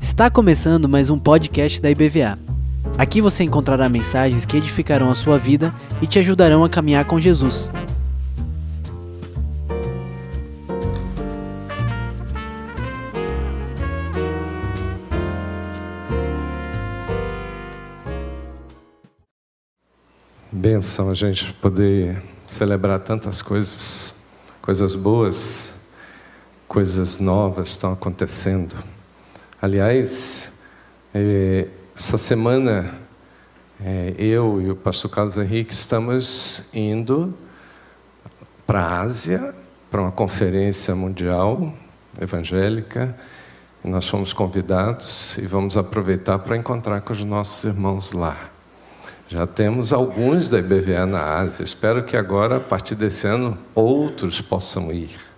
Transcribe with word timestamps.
Está 0.00 0.28
começando 0.28 0.88
mais 0.88 1.08
um 1.08 1.16
podcast 1.16 1.80
da 1.80 1.88
IBVA. 1.88 2.36
Aqui 2.98 3.20
você 3.20 3.44
encontrará 3.44 3.88
mensagens 3.88 4.44
que 4.44 4.56
edificarão 4.56 5.08
a 5.08 5.14
sua 5.14 5.38
vida 5.38 5.72
e 6.02 6.06
te 6.08 6.18
ajudarão 6.18 6.64
a 6.64 6.68
caminhar 6.68 7.04
com 7.04 7.20
Jesus. 7.20 7.70
Benção 20.50 21.08
a 21.10 21.14
gente 21.14 21.52
poder 21.52 22.20
celebrar 22.48 22.98
tantas 22.98 23.42
coisas, 23.42 24.14
coisas 24.60 24.96
boas, 24.96 25.73
coisas 26.74 27.20
novas 27.20 27.68
estão 27.68 27.92
acontecendo. 27.92 28.74
Aliás, 29.62 30.52
eh, 31.14 31.68
essa 31.96 32.18
semana 32.18 32.96
eh, 33.80 34.12
eu 34.18 34.60
e 34.60 34.72
o 34.72 34.74
pastor 34.74 35.08
Carlos 35.08 35.36
Henrique 35.36 35.72
estamos 35.72 36.68
indo 36.74 37.32
para 38.66 38.80
a 38.80 39.02
Ásia, 39.02 39.54
para 39.88 40.02
uma 40.02 40.10
conferência 40.10 40.96
mundial 40.96 41.72
evangélica. 42.20 43.14
Nós 43.84 44.08
fomos 44.08 44.32
convidados 44.32 45.38
e 45.38 45.42
vamos 45.42 45.76
aproveitar 45.76 46.40
para 46.40 46.56
encontrar 46.56 47.02
com 47.02 47.12
os 47.12 47.22
nossos 47.22 47.62
irmãos 47.62 48.10
lá. 48.10 48.50
Já 49.28 49.46
temos 49.46 49.92
alguns 49.92 50.48
da 50.48 50.58
IBVA 50.58 51.06
na 51.06 51.38
Ásia. 51.38 51.62
Espero 51.62 52.02
que 52.02 52.16
agora, 52.16 52.56
a 52.56 52.60
partir 52.60 52.96
desse 52.96 53.28
ano, 53.28 53.56
outros 53.76 54.40
possam 54.40 54.90
ir. 54.90 55.33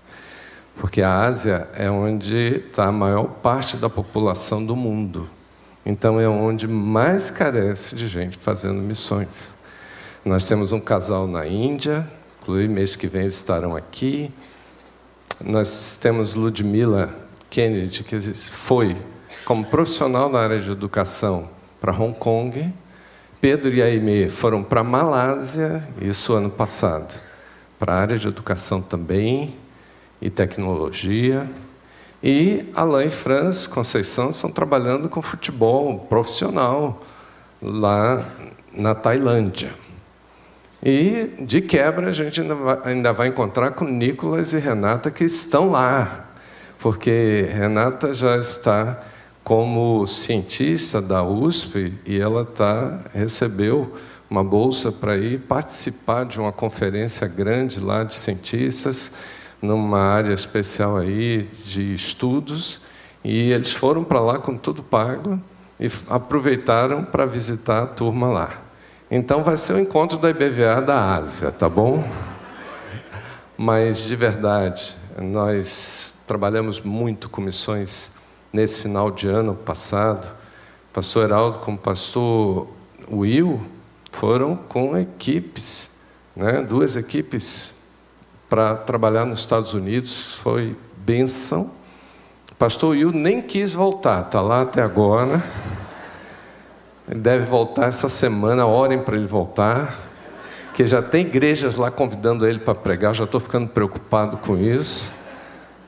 Porque 0.77 1.03
a 1.03 1.25
Ásia 1.25 1.69
é 1.75 1.91
onde 1.91 2.63
está 2.67 2.87
a 2.87 2.93
maior 2.93 3.25
parte 3.25 3.77
da 3.77 3.89
população 3.89 4.65
do 4.65 4.77
mundo. 4.77 5.29
Então 5.85 6.21
é 6.21 6.29
onde 6.29 6.69
mais 6.69 7.31
carece 7.31 7.95
de 7.95 8.07
gente 8.07 8.37
fazendo 8.39 8.83
missões. 8.83 9.55
Nós 10.25 10.47
temos 10.47 10.73
um 10.73 10.81
casal 10.81 11.27
na 11.27 11.47
Índia, 11.47 12.07
inclusive 12.43 12.69
mês 12.69 12.97
que 12.97 13.07
vem 13.07 13.23
eles 13.23 13.37
estarão 13.37 13.77
aqui. 13.77 14.31
Nós 15.45 15.97
temos 16.01 16.35
Ludmila 16.35 17.15
Kennedy, 17.49 18.03
que 18.03 18.19
foi 18.35 18.97
como 19.45 19.65
profissional 19.65 20.29
na 20.29 20.41
área 20.41 20.61
de 20.61 20.71
educação 20.71 21.49
para 21.81 21.93
Hong 21.93 22.19
Kong 22.19 22.73
Pedro 23.41 23.73
e 23.75 23.83
Aimee 23.83 24.29
foram 24.29 24.63
para 24.65 24.83
Malásia, 24.83 25.87
isso 26.01 26.33
ano 26.33 26.51
passado, 26.51 27.21
para 27.79 27.93
a 27.93 28.01
área 28.01 28.19
de 28.19 28.27
educação 28.27 28.81
também 28.81 29.55
e 30.21 30.31
tecnologia. 30.31 31.49
E 32.23 32.65
Alain 32.75 33.07
e 33.07 33.11
Franz 33.11 33.67
Conceição 33.67 34.31
estão 34.31 34.51
trabalhando 34.51 35.09
com 35.09 35.21
futebol 35.21 35.99
profissional 36.09 37.03
lá 37.63 38.25
na 38.73 38.95
Tailândia. 38.95 39.71
E, 40.83 41.35
de 41.41 41.61
quebra, 41.61 42.09
a 42.09 42.13
gente 42.13 42.41
ainda 42.41 42.55
vai, 42.55 42.79
ainda 42.85 43.13
vai 43.13 43.29
encontrar 43.29 43.73
com 43.73 43.85
Nicolas 43.85 44.53
e 44.53 44.59
Renata 44.59 45.11
que 45.11 45.25
estão 45.25 45.71
lá, 45.71 46.27
porque 46.79 47.49
Renata 47.53 48.15
já 48.15 48.37
está 48.37 49.03
como 49.43 50.07
cientista 50.07 51.01
da 51.01 51.23
USP 51.23 51.95
e 52.05 52.21
ela 52.21 52.45
tá, 52.45 53.01
recebeu 53.15 53.95
uma 54.29 54.43
bolsa 54.43 54.91
para 54.91 55.17
ir 55.17 55.41
participar 55.41 56.25
de 56.25 56.41
uma 56.41 56.53
conferência 56.53 57.29
grande 57.29 57.81
lá 57.81 58.03
de 58.03 58.15
cientistas 58.15 59.13
numa 59.61 60.01
área 60.01 60.33
especial 60.33 60.97
aí 60.97 61.49
de 61.65 61.95
estudos 61.95 62.81
e 63.25 63.51
eles 63.53 63.73
foram 63.73 64.05
para 64.05 64.21
lá 64.21 64.39
com 64.39 64.57
tudo 64.57 64.83
pago 64.83 65.41
e 65.81 65.91
aproveitaram 66.09 67.05
para 67.05 67.27
visitar 67.27 67.83
a 67.83 67.87
turma 67.87 68.29
lá. 68.29 68.51
Então 69.11 69.43
vai 69.43 69.57
ser 69.57 69.75
o 69.75 69.79
encontro 69.79 70.19
da 70.19 70.31
IBVA 70.31 70.81
da 70.81 71.17
Ásia, 71.17 71.51
tá 71.51 71.69
bom? 71.69 72.09
Mas 73.57 74.05
de 74.05 74.17
verdade, 74.17 74.97
nós 75.21 76.15
trabalhamos 76.27 76.81
muito 76.81 77.29
com 77.31 77.41
missões 77.41 78.13
nesse 78.53 78.83
final 78.83 79.11
de 79.11 79.29
ano 79.29 79.55
passado, 79.55 80.29
pastor 80.93 81.25
Heraldo 81.25 81.59
como 81.59 81.79
pastor 81.79 82.69
Will 83.11 83.61
foram 84.11 84.57
com 84.57 84.97
equipes, 84.97 85.91
né? 86.35 86.63
duas 86.63 86.97
equipes 86.97 87.75
para 88.49 88.75
trabalhar 88.75 89.25
nos 89.25 89.41
Estados 89.41 89.75
Unidos, 89.75 90.37
foi 90.37 90.77
benção. 90.99 91.71
Pastor 92.59 92.91
Will 92.91 93.13
nem 93.13 93.43
quis 93.43 93.75
voltar, 93.75 94.27
está 94.27 94.41
lá 94.41 94.63
até 94.63 94.83
agora. 94.83 95.43
Ele 97.09 97.21
deve 97.21 97.45
voltar 97.45 97.87
essa 97.87 98.09
semana, 98.09 98.67
orem 98.67 98.99
para 98.99 99.17
ele 99.17 99.27
voltar, 99.27 99.97
que 100.75 100.87
já 100.87 101.03
tem 101.03 101.27
igrejas 101.27 101.77
lá 101.77 101.91
convidando 101.91 102.47
ele 102.47 102.59
para 102.59 102.75
pregar, 102.75 103.15
já 103.15 103.25
estou 103.25 103.41
ficando 103.41 103.69
preocupado 103.69 104.39
com 104.39 104.57
isso. 104.57 105.13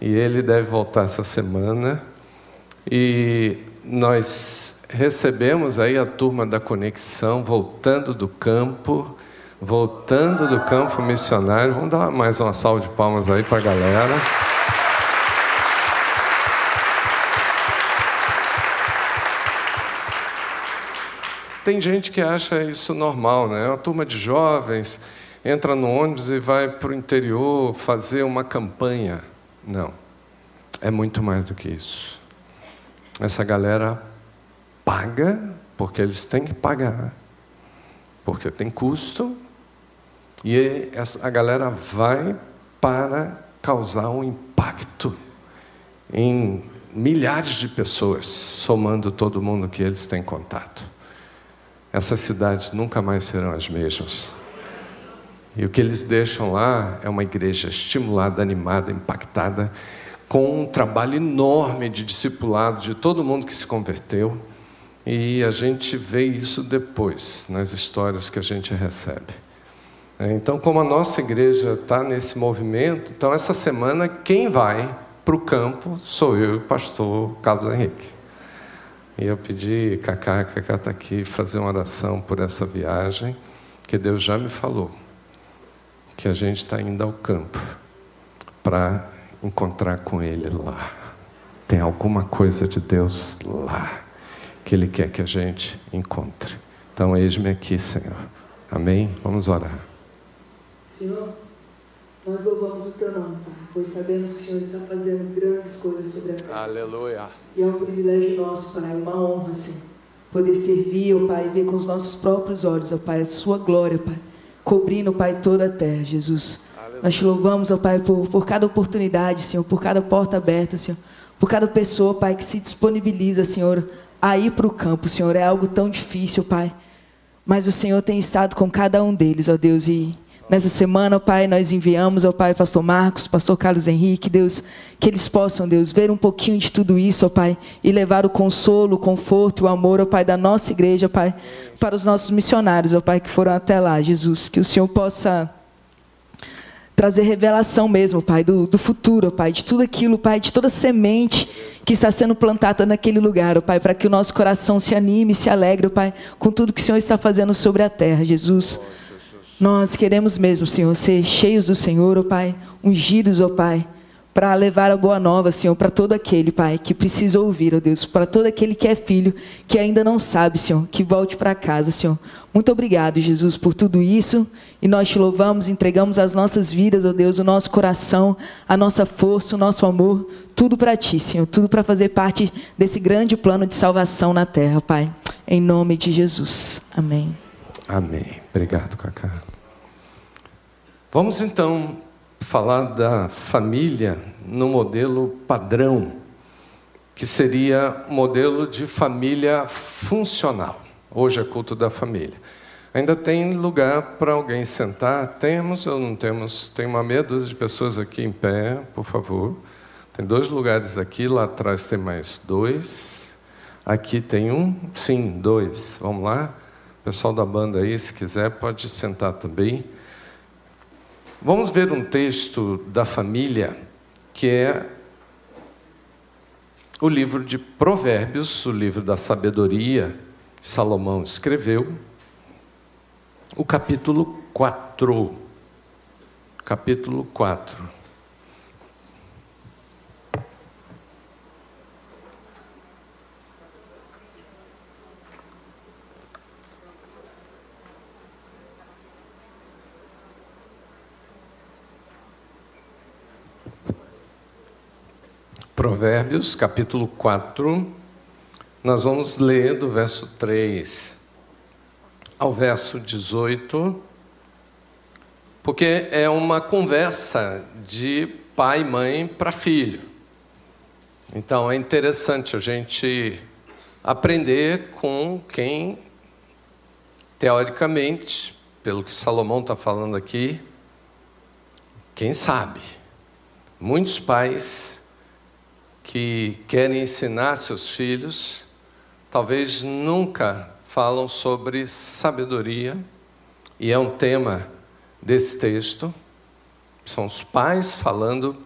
E 0.00 0.14
ele 0.14 0.42
deve 0.42 0.68
voltar 0.68 1.04
essa 1.04 1.24
semana. 1.24 2.02
E 2.90 3.58
nós 3.84 4.84
recebemos 4.88 5.78
aí 5.78 5.98
a 5.98 6.06
turma 6.06 6.46
da 6.46 6.60
conexão 6.60 7.42
voltando 7.42 8.14
do 8.14 8.28
campo, 8.28 9.16
voltando 9.60 10.48
do 10.48 10.60
campo 10.60 11.02
missionário. 11.02 11.74
Vamos 11.74 11.90
dar 11.90 12.10
mais 12.10 12.38
uma 12.40 12.52
salva 12.52 12.80
de 12.80 12.88
palmas 12.90 13.28
aí 13.28 13.42
para 13.42 13.58
a 13.58 13.60
galera. 13.60 14.14
Tem 21.64 21.80
gente 21.80 22.10
que 22.10 22.20
acha 22.20 22.62
isso 22.62 22.94
normal, 22.94 23.48
né? 23.48 23.68
Uma 23.68 23.76
turma 23.76 24.06
de 24.06 24.16
jovens 24.16 25.00
entra 25.44 25.74
no 25.74 25.90
ônibus 25.90 26.30
e 26.30 26.38
vai 26.38 26.68
para 26.68 26.88
o 26.90 26.94
interior 26.94 27.74
fazer 27.74 28.22
uma 28.22 28.42
campanha. 28.42 29.22
Não, 29.66 29.92
é 30.80 30.90
muito 30.90 31.22
mais 31.22 31.44
do 31.44 31.54
que 31.54 31.68
isso. 31.68 32.18
Essa 33.20 33.44
galera 33.44 34.02
paga, 34.84 35.38
porque 35.76 36.00
eles 36.00 36.24
têm 36.24 36.44
que 36.44 36.54
pagar, 36.54 37.12
porque 38.24 38.50
tem 38.50 38.70
custo, 38.70 39.36
e 40.44 40.90
essa, 40.92 41.26
a 41.26 41.30
galera 41.30 41.70
vai 41.70 42.36
para 42.80 43.38
causar 43.60 44.10
um 44.10 44.22
impacto 44.22 45.16
em 46.12 46.62
milhares 46.92 47.56
de 47.56 47.68
pessoas, 47.68 48.26
somando 48.26 49.10
todo 49.10 49.42
mundo 49.42 49.68
que 49.68 49.82
eles 49.82 50.06
têm 50.06 50.22
contato. 50.22 50.84
Essas 51.92 52.20
cidades 52.20 52.72
nunca 52.72 53.02
mais 53.02 53.24
serão 53.24 53.50
as 53.52 53.68
mesmas. 53.68 54.32
E 55.56 55.64
o 55.64 55.68
que 55.68 55.80
eles 55.80 56.02
deixam 56.02 56.52
lá 56.52 57.00
é 57.02 57.08
uma 57.08 57.22
igreja 57.22 57.68
estimulada, 57.68 58.40
animada, 58.40 58.92
impactada 58.92 59.72
com 60.28 60.62
um 60.62 60.66
trabalho 60.66 61.16
enorme 61.16 61.88
de 61.88 62.04
discipulado 62.04 62.80
de 62.80 62.94
todo 62.94 63.24
mundo 63.24 63.46
que 63.46 63.54
se 63.54 63.66
converteu. 63.66 64.40
E 65.04 65.42
a 65.42 65.50
gente 65.50 65.96
vê 65.96 66.24
isso 66.24 66.62
depois, 66.62 67.46
nas 67.48 67.72
histórias 67.72 68.28
que 68.28 68.38
a 68.38 68.42
gente 68.42 68.74
recebe. 68.74 69.47
É, 70.18 70.32
então, 70.32 70.58
como 70.58 70.80
a 70.80 70.84
nossa 70.84 71.20
igreja 71.20 71.74
está 71.74 72.02
nesse 72.02 72.36
movimento, 72.36 73.12
então 73.16 73.32
essa 73.32 73.54
semana 73.54 74.08
quem 74.08 74.48
vai 74.48 74.92
para 75.24 75.36
o 75.36 75.40
campo 75.40 75.96
sou 75.98 76.36
eu 76.36 76.54
e 76.54 76.56
o 76.56 76.60
pastor 76.62 77.36
Carlos 77.40 77.72
Henrique. 77.72 78.08
E 79.16 79.26
eu 79.26 79.36
pedi, 79.36 80.00
Cacá, 80.02 80.44
Cacá 80.44 80.74
está 80.74 80.90
aqui, 80.90 81.24
fazer 81.24 81.58
uma 81.58 81.68
oração 81.68 82.20
por 82.20 82.40
essa 82.40 82.66
viagem, 82.66 83.36
que 83.86 83.96
Deus 83.96 84.22
já 84.22 84.36
me 84.36 84.48
falou, 84.48 84.90
que 86.16 86.26
a 86.26 86.32
gente 86.32 86.58
está 86.58 86.80
indo 86.80 87.02
ao 87.02 87.12
campo 87.12 87.60
para 88.62 89.08
encontrar 89.42 90.00
com 90.00 90.22
Ele 90.22 90.48
lá. 90.50 90.92
Tem 91.66 91.80
alguma 91.80 92.24
coisa 92.24 92.66
de 92.66 92.80
Deus 92.80 93.38
lá 93.44 94.00
que 94.64 94.74
Ele 94.74 94.88
quer 94.88 95.10
que 95.10 95.22
a 95.22 95.26
gente 95.26 95.80
encontre. 95.92 96.56
Então, 96.92 97.16
eis-me 97.16 97.50
aqui, 97.50 97.78
Senhor. 97.78 98.16
Amém? 98.70 99.14
Vamos 99.22 99.48
orar. 99.48 99.87
Senhor, 100.98 101.28
nós 102.26 102.44
louvamos 102.44 102.88
o 102.88 102.90
Teu 102.90 103.12
nome, 103.12 103.36
Pai, 103.44 103.54
pois 103.72 103.92
sabemos 103.92 104.32
que 104.32 104.42
o 104.42 104.46
Senhor 104.46 104.62
está 104.62 104.78
fazendo 104.80 105.32
grandes 105.32 105.76
coisas 105.76 106.12
sobre 106.12 106.32
a 106.32 106.34
terra. 106.34 106.64
Aleluia. 106.64 107.28
E 107.56 107.62
é 107.62 107.66
um 107.66 107.72
privilégio 107.74 108.36
nosso, 108.38 108.72
Pai, 108.72 108.96
uma 108.96 109.16
honra, 109.16 109.54
Senhor, 109.54 109.78
poder 110.32 110.56
servir, 110.56 111.14
ó 111.14 111.28
Pai, 111.28 111.46
e 111.46 111.48
ver 111.50 111.66
com 111.66 111.76
os 111.76 111.86
nossos 111.86 112.16
próprios 112.16 112.64
olhos, 112.64 112.90
ó 112.90 112.98
Pai, 112.98 113.22
a 113.22 113.26
Sua 113.26 113.58
glória, 113.58 113.96
Pai, 113.96 114.18
cobrindo, 114.64 115.12
Pai, 115.12 115.40
toda 115.40 115.66
a 115.66 115.70
terra, 115.70 116.04
Jesus. 116.04 116.60
Nós 117.00 117.14
te 117.14 117.24
louvamos, 117.24 117.70
ó 117.70 117.76
Pai, 117.76 118.00
por, 118.00 118.26
por 118.28 118.44
cada 118.44 118.66
oportunidade, 118.66 119.42
Senhor, 119.42 119.62
por 119.62 119.80
cada 119.80 120.02
porta 120.02 120.36
aberta, 120.36 120.76
Senhor, 120.76 120.98
por 121.38 121.48
cada 121.48 121.68
pessoa, 121.68 122.12
Pai, 122.12 122.34
que 122.34 122.44
se 122.44 122.58
disponibiliza, 122.58 123.44
Senhor, 123.44 123.88
a 124.20 124.36
ir 124.36 124.50
para 124.50 124.66
o 124.66 124.70
campo, 124.70 125.08
Senhor. 125.08 125.36
É 125.36 125.44
algo 125.44 125.68
tão 125.68 125.88
difícil, 125.88 126.42
Pai. 126.42 126.74
Mas 127.46 127.68
o 127.68 127.72
Senhor 127.72 128.02
tem 128.02 128.18
estado 128.18 128.56
com 128.56 128.68
cada 128.68 129.02
um 129.04 129.14
deles, 129.14 129.48
ó 129.48 129.56
Deus, 129.56 129.86
e 129.86 130.18
Nessa 130.48 130.70
semana, 130.70 131.20
Pai, 131.20 131.46
nós 131.46 131.74
enviamos 131.74 132.24
ao 132.24 132.32
Pai 132.32 132.54
Pastor 132.54 132.82
Marcos, 132.82 133.26
Pastor 133.26 133.54
Carlos 133.58 133.86
Henrique, 133.86 134.30
Deus, 134.30 134.62
que 134.98 135.06
eles 135.06 135.28
possam, 135.28 135.68
Deus, 135.68 135.92
ver 135.92 136.10
um 136.10 136.16
pouquinho 136.16 136.56
de 136.56 136.72
tudo 136.72 136.98
isso, 136.98 137.26
ó 137.26 137.28
Pai, 137.28 137.54
e 137.84 137.92
levar 137.92 138.24
o 138.24 138.30
consolo, 138.30 138.96
o 138.96 138.98
conforto, 138.98 139.64
o 139.64 139.68
amor, 139.68 140.00
ó 140.00 140.06
Pai, 140.06 140.24
da 140.24 140.38
nossa 140.38 140.72
igreja, 140.72 141.06
Pai, 141.06 141.34
para 141.78 141.94
os 141.94 142.02
nossos 142.02 142.30
missionários, 142.30 142.94
ó 142.94 143.00
Pai, 143.02 143.20
que 143.20 143.28
foram 143.28 143.52
até 143.52 143.78
lá, 143.78 144.00
Jesus. 144.00 144.48
Que 144.48 144.58
o 144.58 144.64
Senhor 144.64 144.88
possa 144.88 145.50
trazer 146.96 147.22
revelação 147.22 147.86
mesmo, 147.86 148.22
Pai, 148.22 148.42
do, 148.42 148.66
do 148.66 148.78
futuro, 148.78 149.30
Pai, 149.30 149.52
de 149.52 149.62
tudo 149.62 149.82
aquilo, 149.82 150.16
Pai, 150.16 150.40
de 150.40 150.50
toda 150.50 150.70
semente 150.70 151.46
que 151.84 151.92
está 151.92 152.10
sendo 152.10 152.34
plantada 152.34 152.86
naquele 152.86 153.20
lugar, 153.20 153.58
ó 153.58 153.60
Pai, 153.60 153.78
para 153.80 153.92
que 153.92 154.06
o 154.06 154.10
nosso 154.10 154.32
coração 154.32 154.80
se 154.80 154.94
anime, 154.94 155.34
se 155.34 155.50
alegre, 155.50 155.88
ó 155.88 155.90
Pai, 155.90 156.14
com 156.38 156.50
tudo 156.50 156.72
que 156.72 156.80
o 156.80 156.84
Senhor 156.84 156.96
está 156.96 157.18
fazendo 157.18 157.52
sobre 157.52 157.82
a 157.82 157.90
terra, 157.90 158.24
Jesus. 158.24 158.80
Nós 159.60 159.96
queremos 159.96 160.38
mesmo, 160.38 160.66
Senhor, 160.66 160.94
ser 160.94 161.24
cheios 161.24 161.66
do 161.66 161.74
Senhor, 161.74 162.16
ó 162.16 162.22
Pai, 162.22 162.54
ungidos, 162.82 163.40
ó 163.40 163.48
Pai, 163.48 163.84
para 164.32 164.54
levar 164.54 164.88
a 164.88 164.96
boa 164.96 165.18
nova, 165.18 165.50
Senhor, 165.50 165.74
para 165.74 165.90
todo 165.90 166.12
aquele, 166.12 166.52
Pai, 166.52 166.78
que 166.78 166.94
precisa 166.94 167.40
ouvir, 167.40 167.74
ó 167.74 167.80
Deus, 167.80 168.04
para 168.04 168.24
todo 168.24 168.46
aquele 168.46 168.72
que 168.72 168.86
é 168.86 168.94
filho, 168.94 169.34
que 169.66 169.76
ainda 169.76 170.04
não 170.04 170.16
sabe, 170.16 170.58
Senhor, 170.58 170.86
que 170.92 171.02
volte 171.02 171.36
para 171.36 171.56
casa, 171.56 171.90
Senhor. 171.90 172.16
Muito 172.54 172.70
obrigado, 172.70 173.18
Jesus, 173.18 173.56
por 173.56 173.74
tudo 173.74 174.00
isso, 174.00 174.46
e 174.80 174.86
nós 174.86 175.08
te 175.08 175.18
louvamos, 175.18 175.68
entregamos 175.68 176.20
as 176.20 176.34
nossas 176.34 176.70
vidas, 176.72 177.04
ó 177.04 177.12
Deus, 177.12 177.40
o 177.40 177.44
nosso 177.44 177.68
coração, 177.68 178.36
a 178.68 178.76
nossa 178.76 179.04
força, 179.04 179.56
o 179.56 179.58
nosso 179.58 179.84
amor, 179.84 180.30
tudo 180.54 180.76
para 180.76 180.96
ti, 180.96 181.18
Senhor, 181.18 181.46
tudo 181.46 181.68
para 181.68 181.82
fazer 181.82 182.10
parte 182.10 182.52
desse 182.76 183.00
grande 183.00 183.36
plano 183.36 183.66
de 183.66 183.74
salvação 183.74 184.32
na 184.32 184.46
terra, 184.46 184.80
Pai. 184.80 185.12
Em 185.48 185.60
nome 185.60 185.96
de 185.96 186.12
Jesus. 186.12 186.80
Amém. 186.96 187.47
Amém. 187.88 188.42
Obrigado, 188.50 188.98
Cacá. 188.98 189.32
Vamos 191.10 191.40
então 191.40 191.96
falar 192.40 192.82
da 192.82 193.30
família 193.30 194.18
no 194.44 194.68
modelo 194.68 195.38
padrão, 195.48 196.12
que 197.14 197.26
seria 197.26 198.04
modelo 198.10 198.66
de 198.66 198.86
família 198.86 199.66
funcional. 199.66 200.82
Hoje 201.10 201.40
é 201.40 201.44
culto 201.44 201.74
da 201.74 201.88
família. 201.88 202.36
Ainda 202.92 203.16
tem 203.16 203.56
lugar 203.56 204.16
para 204.18 204.34
alguém 204.34 204.66
sentar? 204.66 205.38
Temos 205.38 205.86
ou 205.86 205.98
não 205.98 206.14
temos? 206.14 206.68
Tem 206.68 206.84
uma 206.84 207.02
meia 207.02 207.22
dúzia 207.22 207.48
de 207.48 207.54
pessoas 207.54 207.96
aqui 207.96 208.22
em 208.22 208.32
pé, 208.32 208.82
por 208.94 209.04
favor. 209.04 209.56
Tem 210.12 210.26
dois 210.26 210.50
lugares 210.50 210.98
aqui, 210.98 211.26
lá 211.26 211.44
atrás 211.44 211.86
tem 211.86 211.98
mais 211.98 212.38
dois. 212.44 213.34
Aqui 213.86 214.20
tem 214.20 214.52
um, 214.52 214.76
sim, 214.94 215.40
dois. 215.40 215.98
Vamos 216.02 216.22
lá? 216.22 216.54
Pessoal 217.08 217.32
da 217.32 217.46
banda 217.46 217.78
aí, 217.78 217.98
se 217.98 218.12
quiser, 218.12 218.50
pode 218.50 218.86
sentar 218.86 219.32
também. 219.32 219.82
Vamos 221.40 221.70
ver 221.70 221.90
um 221.90 222.04
texto 222.04 222.84
da 222.88 223.02
família 223.02 223.78
que 224.34 224.46
é 224.46 224.86
o 227.00 227.08
livro 227.08 227.42
de 227.42 227.56
Provérbios, 227.56 228.66
o 228.66 228.70
livro 228.70 229.00
da 229.00 229.16
sabedoria, 229.16 230.20
Salomão 230.60 231.22
escreveu, 231.22 231.94
o 233.56 233.64
capítulo 233.64 234.38
4. 234.52 235.34
Capítulo 236.62 237.24
4. 237.32 237.97
Provérbios, 255.78 256.56
capítulo 256.56 257.06
4, 257.06 257.86
nós 258.82 259.04
vamos 259.04 259.38
ler 259.38 259.78
do 259.78 259.88
verso 259.88 260.26
3 260.36 261.16
ao 262.36 262.52
verso 262.52 262.98
18, 262.98 264.02
porque 265.62 266.08
é 266.10 266.28
uma 266.28 266.60
conversa 266.60 267.64
de 267.86 268.26
pai 268.56 268.80
e 268.80 268.84
mãe 268.84 269.28
para 269.28 269.52
filho. 269.52 270.00
Então 271.32 271.70
é 271.70 271.76
interessante 271.76 272.56
a 272.56 272.58
gente 272.58 273.40
aprender 274.02 274.90
com 274.90 275.40
quem, 275.48 275.96
teoricamente, 277.38 278.58
pelo 278.82 279.04
que 279.04 279.14
Salomão 279.14 279.60
está 279.60 279.76
falando 279.76 280.16
aqui, 280.16 280.60
quem 282.16 282.32
sabe. 282.32 282.80
Muitos 283.78 284.18
pais 284.18 284.97
que 286.08 286.58
querem 286.66 287.02
ensinar 287.02 287.56
seus 287.56 287.90
filhos, 287.90 288.64
talvez 289.30 289.82
nunca 289.82 290.74
falam 290.82 291.28
sobre 291.28 291.86
sabedoria, 291.86 292.96
e 293.78 293.92
é 293.92 293.98
um 293.98 294.16
tema 294.16 294.66
desse 295.20 295.58
texto. 295.58 296.12
São 297.04 297.26
os 297.26 297.42
pais 297.42 297.96
falando 297.96 298.56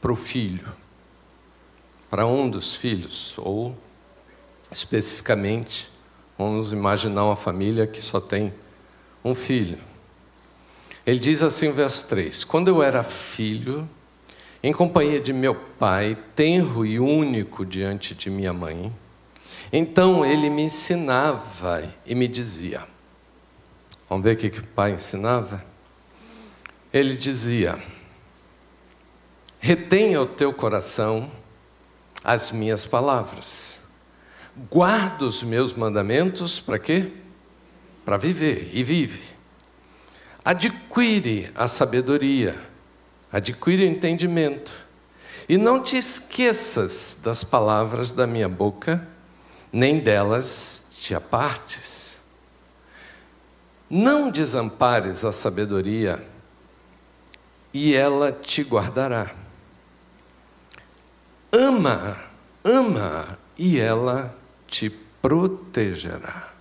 para 0.00 0.12
o 0.12 0.14
filho, 0.14 0.72
para 2.08 2.24
um 2.24 2.48
dos 2.48 2.76
filhos, 2.76 3.34
ou 3.36 3.76
especificamente, 4.70 5.90
vamos 6.38 6.72
imaginar 6.72 7.24
uma 7.24 7.36
família 7.36 7.88
que 7.88 8.00
só 8.00 8.20
tem 8.20 8.54
um 9.24 9.34
filho. 9.34 9.80
Ele 11.04 11.18
diz 11.18 11.42
assim, 11.42 11.72
verso 11.72 12.06
3: 12.06 12.44
Quando 12.44 12.68
eu 12.68 12.80
era 12.80 13.02
filho, 13.02 13.88
em 14.64 14.72
companhia 14.72 15.20
de 15.20 15.30
meu 15.30 15.54
pai, 15.54 16.16
tenro 16.34 16.86
e 16.86 16.98
único 16.98 17.66
diante 17.66 18.14
de 18.14 18.30
minha 18.30 18.50
mãe. 18.50 18.90
Então 19.70 20.24
ele 20.24 20.48
me 20.48 20.62
ensinava 20.62 21.94
e 22.06 22.14
me 22.14 22.26
dizia: 22.26 22.82
Vamos 24.08 24.24
ver 24.24 24.32
o 24.32 24.38
que, 24.38 24.48
que 24.48 24.60
o 24.60 24.66
pai 24.68 24.92
ensinava? 24.92 25.62
Ele 26.90 27.14
dizia: 27.14 27.78
Retenha 29.60 30.22
o 30.22 30.26
teu 30.26 30.50
coração 30.50 31.30
as 32.24 32.50
minhas 32.50 32.86
palavras, 32.86 33.86
guarda 34.70 35.26
os 35.26 35.42
meus 35.42 35.74
mandamentos 35.74 36.58
para 36.58 36.78
quê? 36.78 37.12
Para 38.02 38.16
viver 38.16 38.70
e 38.72 38.82
vive. 38.82 39.34
Adquire 40.42 41.50
a 41.54 41.68
sabedoria 41.68 42.72
adquire 43.34 43.84
entendimento. 43.84 44.70
E 45.48 45.58
não 45.58 45.82
te 45.82 45.96
esqueças 45.96 47.18
das 47.20 47.42
palavras 47.42 48.12
da 48.12 48.28
minha 48.28 48.48
boca, 48.48 49.06
nem 49.72 49.98
delas 49.98 50.86
te 51.00 51.16
apartes. 51.16 52.20
Não 53.90 54.30
desampares 54.30 55.24
a 55.24 55.32
sabedoria, 55.32 56.24
e 57.72 57.92
ela 57.92 58.30
te 58.30 58.62
guardará. 58.62 59.34
Ama, 61.50 62.16
ama, 62.62 63.36
e 63.58 63.80
ela 63.80 64.32
te 64.68 64.88
protegerá. 65.20 66.52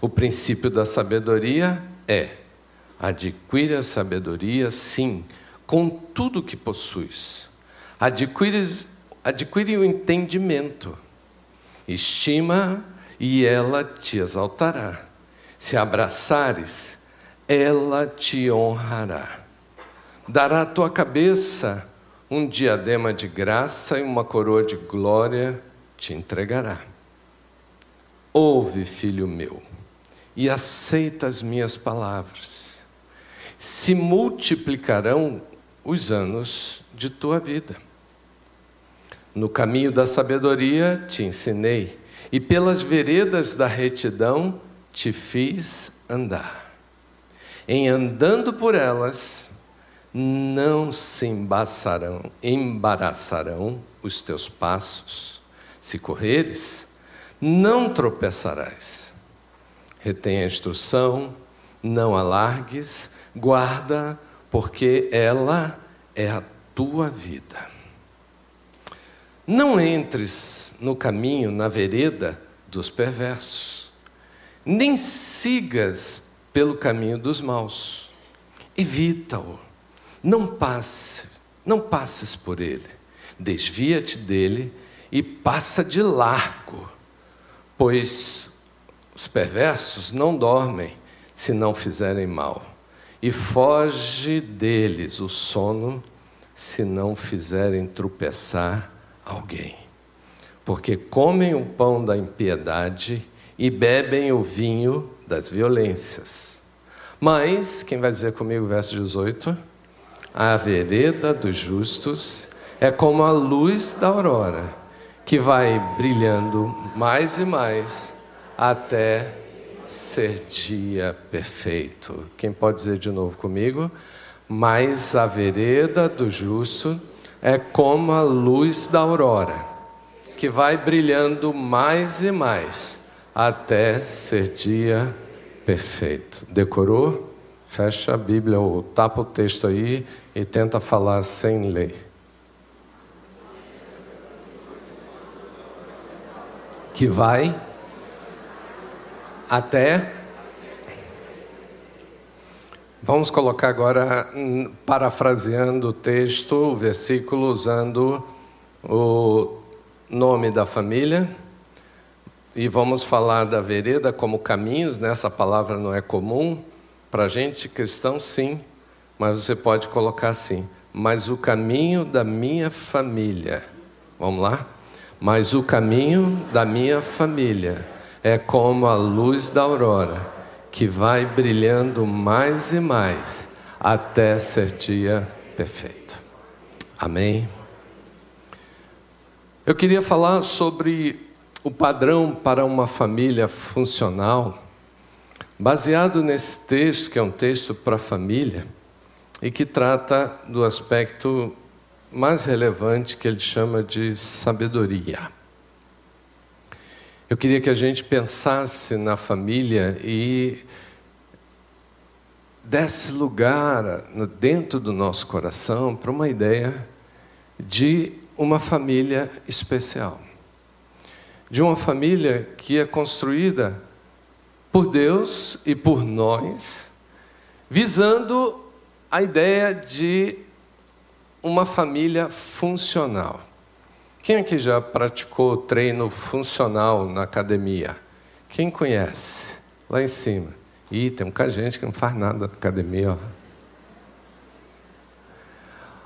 O 0.00 0.08
princípio 0.08 0.70
da 0.70 0.86
sabedoria 0.86 1.82
é: 2.08 2.30
adquire 2.98 3.74
a 3.74 3.82
sabedoria, 3.82 4.70
sim, 4.70 5.24
com 5.70 5.88
tudo 5.88 6.42
que 6.42 6.56
possuis. 6.56 7.48
Adquire, 8.00 8.60
adquire 9.22 9.78
o 9.78 9.84
entendimento, 9.84 10.98
estima 11.86 12.84
e 13.20 13.46
ela 13.46 13.84
te 13.84 14.18
exaltará. 14.18 15.06
Se 15.56 15.76
abraçares, 15.76 16.98
ela 17.46 18.04
te 18.04 18.50
honrará. 18.50 19.44
Dará 20.26 20.62
à 20.62 20.66
tua 20.66 20.90
cabeça 20.90 21.88
um 22.28 22.48
diadema 22.48 23.14
de 23.14 23.28
graça 23.28 23.96
e 23.96 24.02
uma 24.02 24.24
coroa 24.24 24.64
de 24.64 24.74
glória 24.74 25.62
te 25.96 26.12
entregará. 26.12 26.80
Ouve, 28.32 28.84
filho 28.84 29.28
meu, 29.28 29.62
e 30.34 30.50
aceita 30.50 31.28
as 31.28 31.42
minhas 31.42 31.76
palavras. 31.76 32.88
Se 33.56 33.94
multiplicarão 33.94 35.42
os 35.84 36.10
anos 36.10 36.82
de 36.94 37.10
tua 37.10 37.38
vida. 37.38 37.76
No 39.34 39.48
caminho 39.48 39.92
da 39.92 40.06
sabedoria 40.06 41.04
te 41.08 41.22
ensinei, 41.22 41.98
e 42.32 42.38
pelas 42.38 42.82
veredas 42.82 43.54
da 43.54 43.66
retidão 43.66 44.60
te 44.92 45.12
fiz 45.12 45.92
andar. 46.08 46.74
Em 47.66 47.88
andando 47.88 48.52
por 48.52 48.74
elas, 48.74 49.52
não 50.12 50.90
se 50.90 51.26
embaraçarão, 51.26 52.30
embaraçarão 52.42 53.80
os 54.02 54.20
teus 54.20 54.48
passos. 54.48 55.40
Se 55.80 55.98
correres, 55.98 56.88
não 57.40 57.92
tropeçarás. 57.92 59.14
Retém 60.00 60.42
a 60.42 60.46
instrução, 60.46 61.34
não 61.82 62.16
a 62.16 62.22
largues, 62.22 63.10
guarda, 63.34 64.18
porque 64.50 65.08
ela 65.12 65.78
é 66.14 66.28
a 66.28 66.42
tua 66.74 67.08
vida. 67.08 67.68
Não 69.46 69.80
entres 69.80 70.74
no 70.80 70.94
caminho, 70.94 71.50
na 71.50 71.68
vereda 71.68 72.40
dos 72.68 72.88
perversos, 72.88 73.92
nem 74.64 74.96
sigas 74.96 76.30
pelo 76.52 76.76
caminho 76.76 77.18
dos 77.18 77.40
maus. 77.40 78.10
Evita-o. 78.76 79.58
Não 80.22 80.46
passe, 80.46 81.28
não 81.64 81.80
passes 81.80 82.36
por 82.36 82.60
ele. 82.60 82.88
Desvia-te 83.38 84.18
dele 84.18 84.72
e 85.10 85.22
passa 85.22 85.82
de 85.82 86.02
largo, 86.02 86.88
pois 87.76 88.50
os 89.14 89.26
perversos 89.26 90.12
não 90.12 90.36
dormem 90.36 90.96
se 91.34 91.52
não 91.52 91.74
fizerem 91.74 92.26
mal, 92.26 92.64
e 93.22 93.30
foge 93.30 94.40
deles 94.40 95.20
o 95.20 95.28
sono 95.28 96.02
se 96.54 96.84
não 96.84 97.14
fizerem 97.14 97.86
tropeçar 97.86 98.90
alguém. 99.24 99.76
Porque 100.64 100.96
comem 100.96 101.54
o 101.54 101.64
pão 101.64 102.04
da 102.04 102.16
impiedade 102.16 103.26
e 103.58 103.70
bebem 103.70 104.32
o 104.32 104.42
vinho 104.42 105.10
das 105.26 105.50
violências. 105.50 106.62
Mas, 107.18 107.82
quem 107.82 108.00
vai 108.00 108.10
dizer 108.10 108.32
comigo, 108.32 108.66
verso 108.66 108.94
18? 108.94 109.56
A 110.32 110.56
vereda 110.56 111.34
dos 111.34 111.56
justos 111.56 112.48
é 112.80 112.90
como 112.90 113.22
a 113.22 113.30
luz 113.30 113.94
da 114.00 114.06
aurora, 114.08 114.72
que 115.26 115.38
vai 115.38 115.78
brilhando 115.98 116.66
mais 116.96 117.38
e 117.38 117.44
mais 117.44 118.14
até 118.56 119.39
ser 119.90 120.44
dia 120.48 121.16
perfeito. 121.30 122.24
Quem 122.36 122.52
pode 122.52 122.78
dizer 122.78 122.96
de 122.96 123.10
novo 123.10 123.36
comigo? 123.36 123.90
Mas 124.48 125.16
a 125.16 125.26
vereda 125.26 126.08
do 126.08 126.30
justo 126.30 127.00
é 127.42 127.58
como 127.58 128.12
a 128.12 128.22
luz 128.22 128.86
da 128.86 129.00
aurora, 129.00 129.64
que 130.36 130.48
vai 130.48 130.76
brilhando 130.76 131.52
mais 131.52 132.22
e 132.22 132.30
mais 132.30 133.00
até 133.34 133.98
ser 133.98 134.54
dia 134.54 135.14
perfeito. 135.66 136.46
Decorou? 136.48 137.34
Fecha 137.66 138.14
a 138.14 138.16
Bíblia 138.16 138.60
ou 138.60 138.82
tapa 138.82 139.22
o 139.22 139.24
texto 139.24 139.66
aí 139.66 140.06
e 140.34 140.44
tenta 140.44 140.78
falar 140.78 141.22
sem 141.22 141.70
ler. 141.70 142.10
Que 146.94 147.06
vai 147.06 147.54
até 149.50 150.12
Vamos 153.02 153.30
colocar 153.30 153.68
agora, 153.68 154.28
parafraseando 154.84 155.88
o 155.88 155.92
texto, 155.92 156.54
o 156.54 156.76
versículo, 156.76 157.46
usando 157.50 158.22
o 158.84 159.58
nome 160.08 160.50
da 160.50 160.66
família. 160.66 161.34
E 162.54 162.68
vamos 162.68 163.02
falar 163.02 163.44
da 163.44 163.62
vereda 163.62 164.12
como 164.12 164.38
caminhos, 164.38 164.98
né? 164.98 165.14
palavra 165.30 165.78
não 165.78 165.94
é 165.94 166.02
comum. 166.02 166.62
Para 167.10 167.24
a 167.24 167.28
gente 167.28 167.70
cristão, 167.70 168.20
sim, 168.20 168.60
mas 169.18 169.38
você 169.38 169.56
pode 169.56 169.88
colocar 169.88 170.28
assim: 170.28 170.68
mas 170.92 171.30
o 171.30 171.38
caminho 171.38 172.04
da 172.04 172.22
minha 172.22 172.70
família. 172.70 173.64
Vamos 174.18 174.42
lá? 174.42 174.66
Mas 175.18 175.54
o 175.54 175.62
caminho 175.62 176.44
da 176.52 176.66
minha 176.66 177.00
família 177.00 177.99
é 178.22 178.36
como 178.36 178.86
a 178.86 178.94
luz 178.94 179.50
da 179.50 179.62
aurora 179.62 180.30
que 180.70 180.86
vai 180.86 181.26
brilhando 181.26 182.06
mais 182.06 182.72
e 182.72 182.80
mais 182.80 183.48
até 183.78 184.38
ser 184.38 184.72
dia 184.72 185.28
perfeito. 185.56 186.18
Amém? 186.98 187.48
Eu 189.66 189.74
queria 189.74 190.02
falar 190.02 190.42
sobre 190.42 191.28
o 191.62 191.70
padrão 191.70 192.34
para 192.34 192.64
uma 192.64 192.86
família 192.86 193.48
funcional, 193.48 194.62
baseado 195.58 196.22
nesse 196.22 196.66
texto, 196.66 197.10
que 197.10 197.18
é 197.18 197.22
um 197.22 197.30
texto 197.30 197.74
para 197.74 197.96
a 197.96 197.98
família, 197.98 198.66
e 199.42 199.50
que 199.50 199.64
trata 199.64 200.34
do 200.48 200.64
aspecto 200.64 201.54
mais 202.12 202.44
relevante 202.44 203.16
que 203.16 203.28
ele 203.28 203.40
chama 203.40 203.82
de 203.82 204.16
sabedoria. 204.16 205.30
Eu 207.30 207.36
queria 207.36 207.60
que 207.60 207.70
a 207.70 207.76
gente 207.76 208.02
pensasse 208.02 208.96
na 208.96 209.16
família 209.16 209.96
e 210.02 210.58
desse 212.64 213.12
lugar 213.12 214.02
dentro 214.40 214.80
do 214.80 214.92
nosso 214.92 215.28
coração 215.28 215.94
para 215.94 216.10
uma 216.10 216.28
ideia 216.28 216.88
de 217.56 218.14
uma 218.36 218.58
família 218.58 219.30
especial. 219.46 220.20
De 221.48 221.62
uma 221.62 221.76
família 221.76 222.48
que 222.56 222.80
é 222.80 222.84
construída 222.84 223.80
por 224.72 224.88
Deus 224.88 225.60
e 225.64 225.76
por 225.76 226.02
nós, 226.02 226.90
visando 227.70 228.60
a 229.08 229.22
ideia 229.22 229.72
de 229.72 230.36
uma 231.40 231.64
família 231.64 232.28
funcional. 232.28 233.49
Quem 234.22 234.36
aqui 234.36 234.58
já 234.58 234.80
praticou 234.80 235.56
treino 235.56 236.10
funcional 236.10 237.06
na 237.06 237.22
academia? 237.22 237.96
Quem 238.48 238.70
conhece? 238.70 239.58
Lá 239.88 240.02
em 240.02 240.08
cima. 240.08 240.48
Ih, 240.90 241.10
tem 241.10 241.24
muita 241.24 241.48
gente 241.48 241.78
que 241.78 241.86
não 241.86 241.92
faz 241.92 242.14
nada 242.14 242.38
na 242.38 242.44
academia. 242.46 243.12
Ó. 243.12 243.16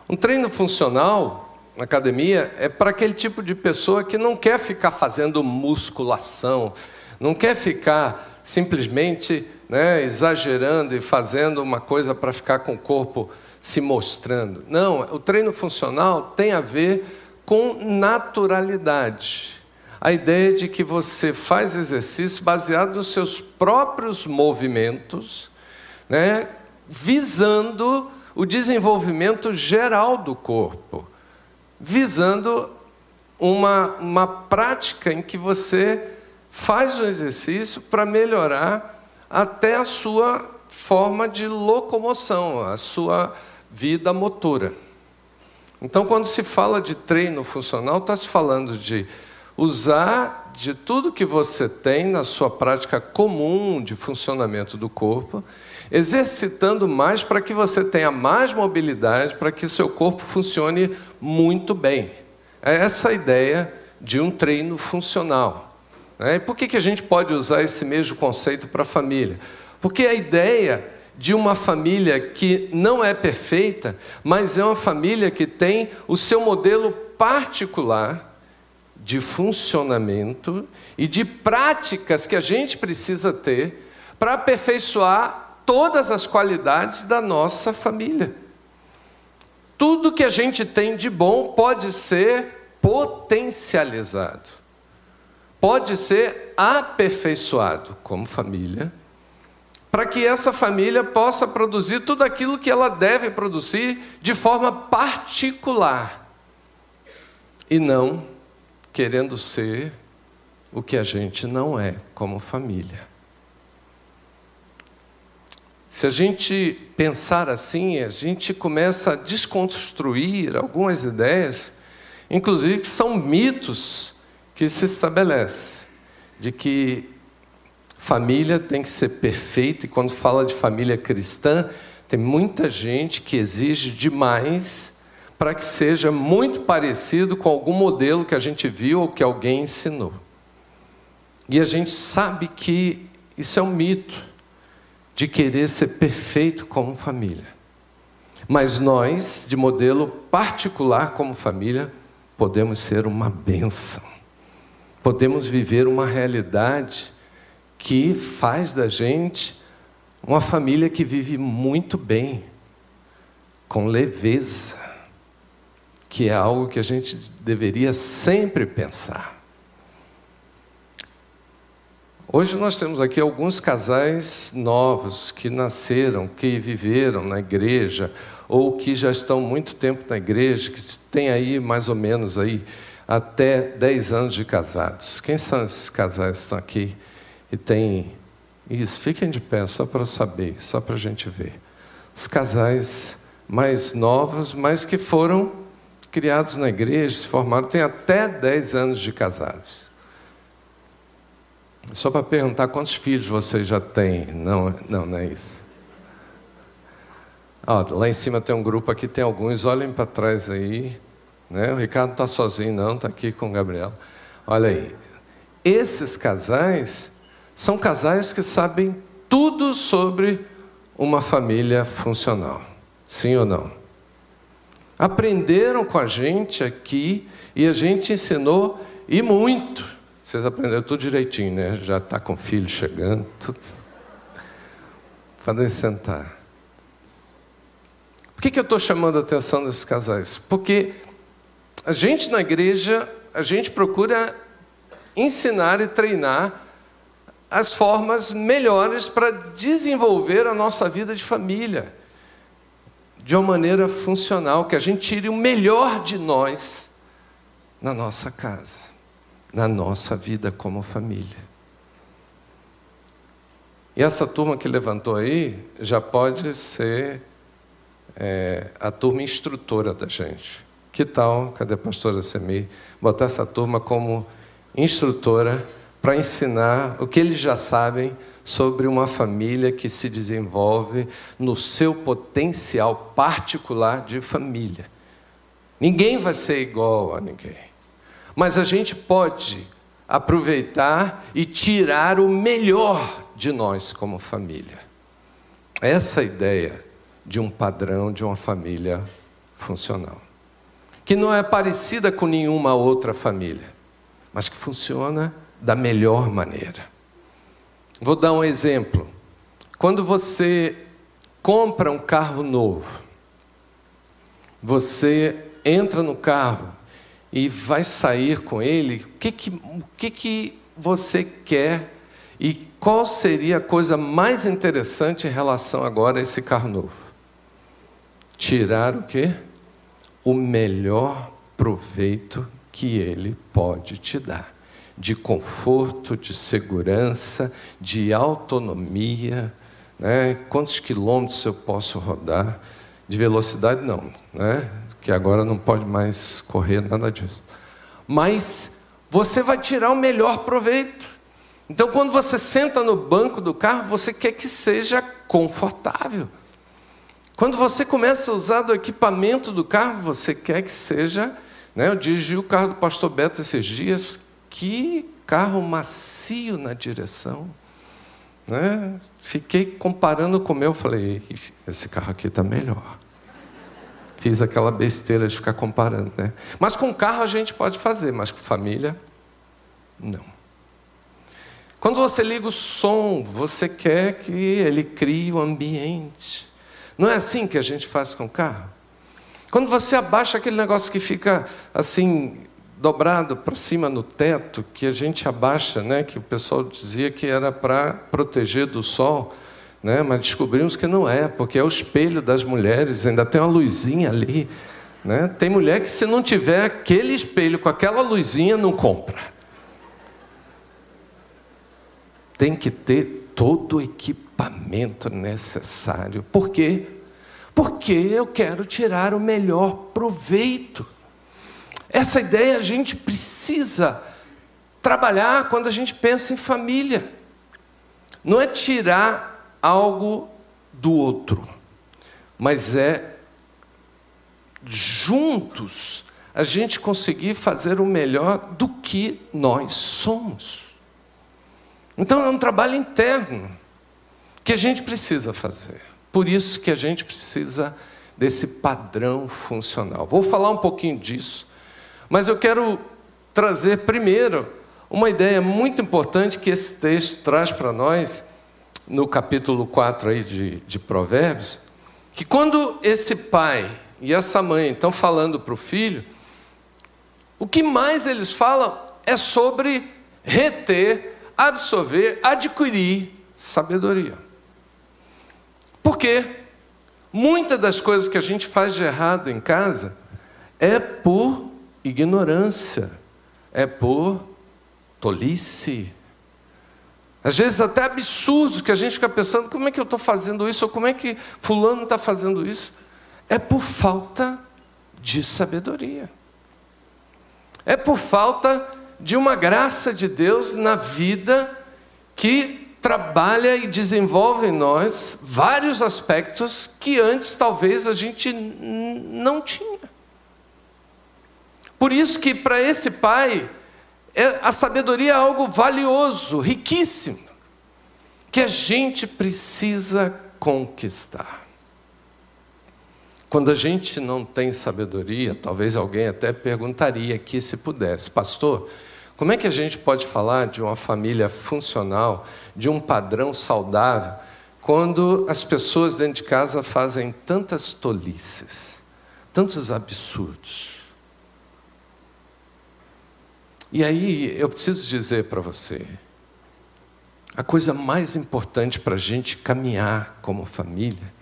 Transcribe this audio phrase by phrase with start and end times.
[0.09, 4.93] Um treino funcional na academia é para aquele tipo de pessoa que não quer ficar
[4.93, 6.73] fazendo musculação,
[7.19, 13.31] não quer ficar simplesmente né, exagerando e fazendo uma coisa para ficar com o corpo
[13.61, 14.63] se mostrando.
[14.69, 19.63] Não, o treino funcional tem a ver com naturalidade.
[20.01, 25.51] A ideia de que você faz exercício baseado nos seus próprios movimentos,
[26.09, 26.47] né,
[26.87, 31.07] visando o desenvolvimento geral do corpo,
[31.81, 32.71] visando
[33.39, 36.13] uma, uma prática em que você
[36.51, 43.35] faz o exercício para melhorar até a sua forma de locomoção, a sua
[43.71, 44.84] vida motora.
[45.85, 49.07] Então, quando se fala de treino funcional, está se falando de
[49.55, 55.45] usar de tudo que você tem na sua prática comum de funcionamento do corpo,
[55.93, 62.13] exercitando mais para que você tenha mais mobilidade, para que seu corpo funcione muito bem.
[62.63, 65.79] É essa a ideia de um treino funcional.
[66.19, 66.37] Né?
[66.37, 69.39] E por que, que a gente pode usar esse mesmo conceito para a família?
[69.83, 75.47] Porque a ideia de uma família que não é perfeita, mas é uma família que
[75.47, 78.35] tem o seu modelo particular
[78.97, 80.67] de funcionamento
[80.97, 87.73] e de práticas que a gente precisa ter para aperfeiçoar todas as qualidades da nossa
[87.73, 88.35] família.
[89.77, 94.51] Tudo que a gente tem de bom pode ser potencializado,
[95.61, 98.93] pode ser aperfeiçoado como família
[99.95, 106.35] para que essa família possa produzir tudo aquilo que ela deve produzir de forma particular
[107.71, 108.27] e não
[108.93, 109.93] querendo ser
[110.73, 113.07] o que a gente não é como família.
[115.89, 121.75] Se a gente pensar assim, a gente começa a desconstruir algumas ideias,
[122.29, 124.17] inclusive que são mitos
[124.57, 125.87] que se estabelece
[126.41, 127.14] de que
[128.05, 131.71] família tem que ser perfeita e quando fala de família cristã,
[132.07, 134.93] tem muita gente que exige demais
[135.39, 139.63] para que seja muito parecido com algum modelo que a gente viu ou que alguém
[139.63, 140.13] ensinou.
[141.49, 143.09] E a gente sabe que
[143.39, 144.15] isso é um mito
[145.17, 147.55] de querer ser perfeito como família.
[148.47, 151.91] Mas nós, de modelo particular como família,
[152.37, 154.03] podemos ser uma bênção.
[155.03, 157.14] Podemos viver uma realidade
[157.85, 159.61] que faz da gente
[160.27, 162.43] uma família que vive muito bem,
[163.69, 164.79] com leveza,
[166.09, 169.39] que é algo que a gente deveria sempre pensar.
[172.27, 178.11] Hoje nós temos aqui alguns casais novos que nasceram, que viveram na igreja,
[178.49, 182.65] ou que já estão muito tempo na igreja, que têm aí mais ou menos aí
[183.07, 185.21] até 10 anos de casados.
[185.21, 186.97] Quem são esses casais que estão aqui
[187.55, 188.13] e têm
[188.69, 189.01] isso?
[189.01, 191.61] Fiquem de pé, só para saber, só para a gente ver.
[192.15, 195.53] Os casais mais novos, mas que foram
[196.11, 199.91] criados na igreja, se formaram, têm até 10 anos de casados.
[201.93, 204.27] Só para perguntar quantos filhos vocês já têm.
[204.27, 205.63] Não, não, não é isso.
[207.67, 209.65] Ó, lá em cima tem um grupo, aqui tem alguns.
[209.65, 210.99] Olhem para trás aí.
[211.49, 211.73] Né?
[211.73, 213.93] O Ricardo está sozinho, não, está aqui com o Gabriel.
[214.47, 214.97] Olha aí.
[215.65, 217.14] Esses casais
[217.55, 218.97] são casais que sabem
[219.29, 220.45] tudo sobre
[220.97, 222.63] uma família funcional.
[223.07, 223.71] Sim ou não?
[224.99, 229.85] Aprenderam com a gente aqui e a gente ensinou e muito.
[230.23, 231.79] Vocês aprenderam tudo direitinho, né?
[231.83, 233.59] Já está com o filho chegando, tudo.
[235.45, 236.39] Podem sentar.
[238.35, 240.39] Por que, que eu estou chamando a atenção desses casais?
[240.39, 240.93] Porque
[241.85, 244.35] a gente na igreja, a gente procura
[245.17, 246.64] ensinar e treinar
[247.55, 251.95] as formas melhores para desenvolver a nossa vida de família
[253.19, 256.91] de uma maneira funcional, que a gente tire o melhor de nós
[257.81, 258.95] na nossa casa
[259.55, 261.55] na nossa vida como família.
[263.97, 267.23] E essa turma que levantou aí já pode ser
[268.17, 270.67] é, a turma instrutora da gente.
[270.91, 272.69] Que tal, cadê a pastora Semi,
[273.01, 274.27] botar essa turma como
[274.77, 275.65] instrutora
[276.05, 278.15] para ensinar o que eles já sabem
[278.45, 284.85] sobre uma família que se desenvolve no seu potencial particular de família.
[285.81, 287.57] Ninguém vai ser igual a ninguém.
[288.37, 289.67] Mas a gente pode
[290.07, 294.81] aproveitar e tirar o melhor de nós como família.
[295.81, 296.85] Essa é ideia
[297.25, 299.03] de um padrão de uma família
[299.57, 300.21] funcional.
[301.03, 303.73] Que não é parecida com nenhuma outra família,
[304.35, 306.87] mas que funciona da melhor maneira.
[308.01, 309.09] Vou dar um exemplo.
[309.79, 310.77] Quando você
[311.43, 313.03] compra um carro novo,
[314.63, 316.73] você entra no carro
[317.33, 321.91] e vai sair com ele, o que, que, o que, que você quer
[322.39, 327.13] e qual seria a coisa mais interessante em relação agora a esse carro novo?
[328.37, 329.35] Tirar o quê?
[330.23, 334.54] O melhor proveito que ele pode te dar.
[334.97, 339.53] De conforto, de segurança, de autonomia,
[339.99, 340.35] né?
[340.49, 342.61] quantos quilômetros eu posso rodar,
[343.09, 344.71] de velocidade não, né?
[345.01, 347.43] que agora não pode mais correr nada disso.
[348.07, 348.81] Mas
[349.11, 351.07] você vai tirar o melhor proveito.
[351.69, 356.29] Então, quando você senta no banco do carro, você quer que seja confortável.
[357.37, 361.37] Quando você começa a usar do equipamento do carro, você quer que seja.
[361.75, 364.21] Né, eu dirigi o carro do pastor Beto esses dias,
[364.55, 367.51] que carro macio na direção.
[368.47, 368.95] Né?
[369.19, 371.21] Fiquei comparando com o meu, falei,
[371.67, 372.99] esse carro aqui está melhor
[374.17, 376.33] fiz aquela besteira de ficar comparando, né?
[376.59, 378.99] Mas com carro a gente pode fazer, mas com família,
[380.01, 380.25] não.
[381.79, 386.49] Quando você liga o som, você quer que ele crie o ambiente.
[386.97, 388.71] Não é assim que a gente faz com o carro?
[389.51, 392.45] Quando você abaixa aquele negócio que fica assim
[392.77, 397.27] dobrado para cima no teto, que a gente abaixa, né, que o pessoal dizia que
[397.27, 399.35] era para proteger do sol,
[399.83, 400.03] né?
[400.03, 404.09] mas descobrimos que não é, porque é o espelho das mulheres, ainda tem uma luzinha
[404.09, 404.49] ali.
[405.05, 405.29] Né?
[405.29, 409.21] Tem mulher que, se não tiver aquele espelho com aquela luzinha, não compra.
[412.39, 416.23] Tem que ter todo o equipamento necessário.
[416.23, 416.87] Por quê?
[417.55, 420.87] Porque eu quero tirar o melhor proveito.
[421.95, 424.03] Essa ideia a gente precisa
[424.83, 427.09] trabalhar quando a gente pensa em família.
[428.25, 430.29] Não é tirar algo
[430.73, 431.49] do outro,
[432.37, 433.15] mas é
[434.67, 436.05] juntos
[436.35, 440.65] a gente conseguir fazer o melhor do que nós somos.
[441.97, 443.49] Então é um trabalho interno
[444.43, 445.81] que a gente precisa fazer.
[446.11, 447.73] Por isso que a gente precisa
[448.17, 450.05] desse padrão funcional.
[450.09, 451.47] Vou falar um pouquinho disso,
[452.09, 452.79] mas eu quero
[453.33, 454.47] trazer primeiro
[454.89, 458.25] uma ideia muito importante que esse texto traz para nós,
[458.87, 461.61] no capítulo 4 aí de, de Provérbios,
[462.13, 466.05] que quando esse pai e essa mãe estão falando para o filho,
[467.39, 469.91] o que mais eles falam é sobre
[470.23, 474.17] reter, absorver, adquirir sabedoria.
[475.83, 476.25] Por quê?
[477.13, 479.97] Muitas das coisas que a gente faz de errado em casa
[480.59, 481.44] é por
[481.85, 482.91] ignorância,
[483.53, 484.21] é por
[485.01, 485.93] tolice.
[487.23, 490.49] Às vezes até absurdos que a gente fica pensando, como é que eu estou fazendo
[490.49, 490.65] isso?
[490.65, 492.73] Ou como é que fulano está fazendo isso?
[493.29, 494.39] É por falta
[495.01, 496.11] de sabedoria.
[497.65, 498.67] É por falta
[499.01, 501.51] de uma graça de Deus na vida
[502.15, 509.79] que trabalha e desenvolve em nós vários aspectos que antes talvez a gente não tinha.
[511.85, 513.47] Por isso que para esse pai
[514.15, 517.19] é, a sabedoria é algo valioso, riquíssimo,
[518.33, 521.47] que a gente precisa conquistar.
[523.29, 528.71] Quando a gente não tem sabedoria, talvez alguém até perguntaria aqui se pudesse, pastor,
[529.15, 534.15] como é que a gente pode falar de uma família funcional, de um padrão saudável,
[534.59, 538.81] quando as pessoas dentro de casa fazem tantas tolices,
[539.35, 540.74] tantos absurdos?
[543.75, 545.85] E aí eu preciso dizer para você:
[547.37, 551.13] a coisa mais importante para a gente caminhar como família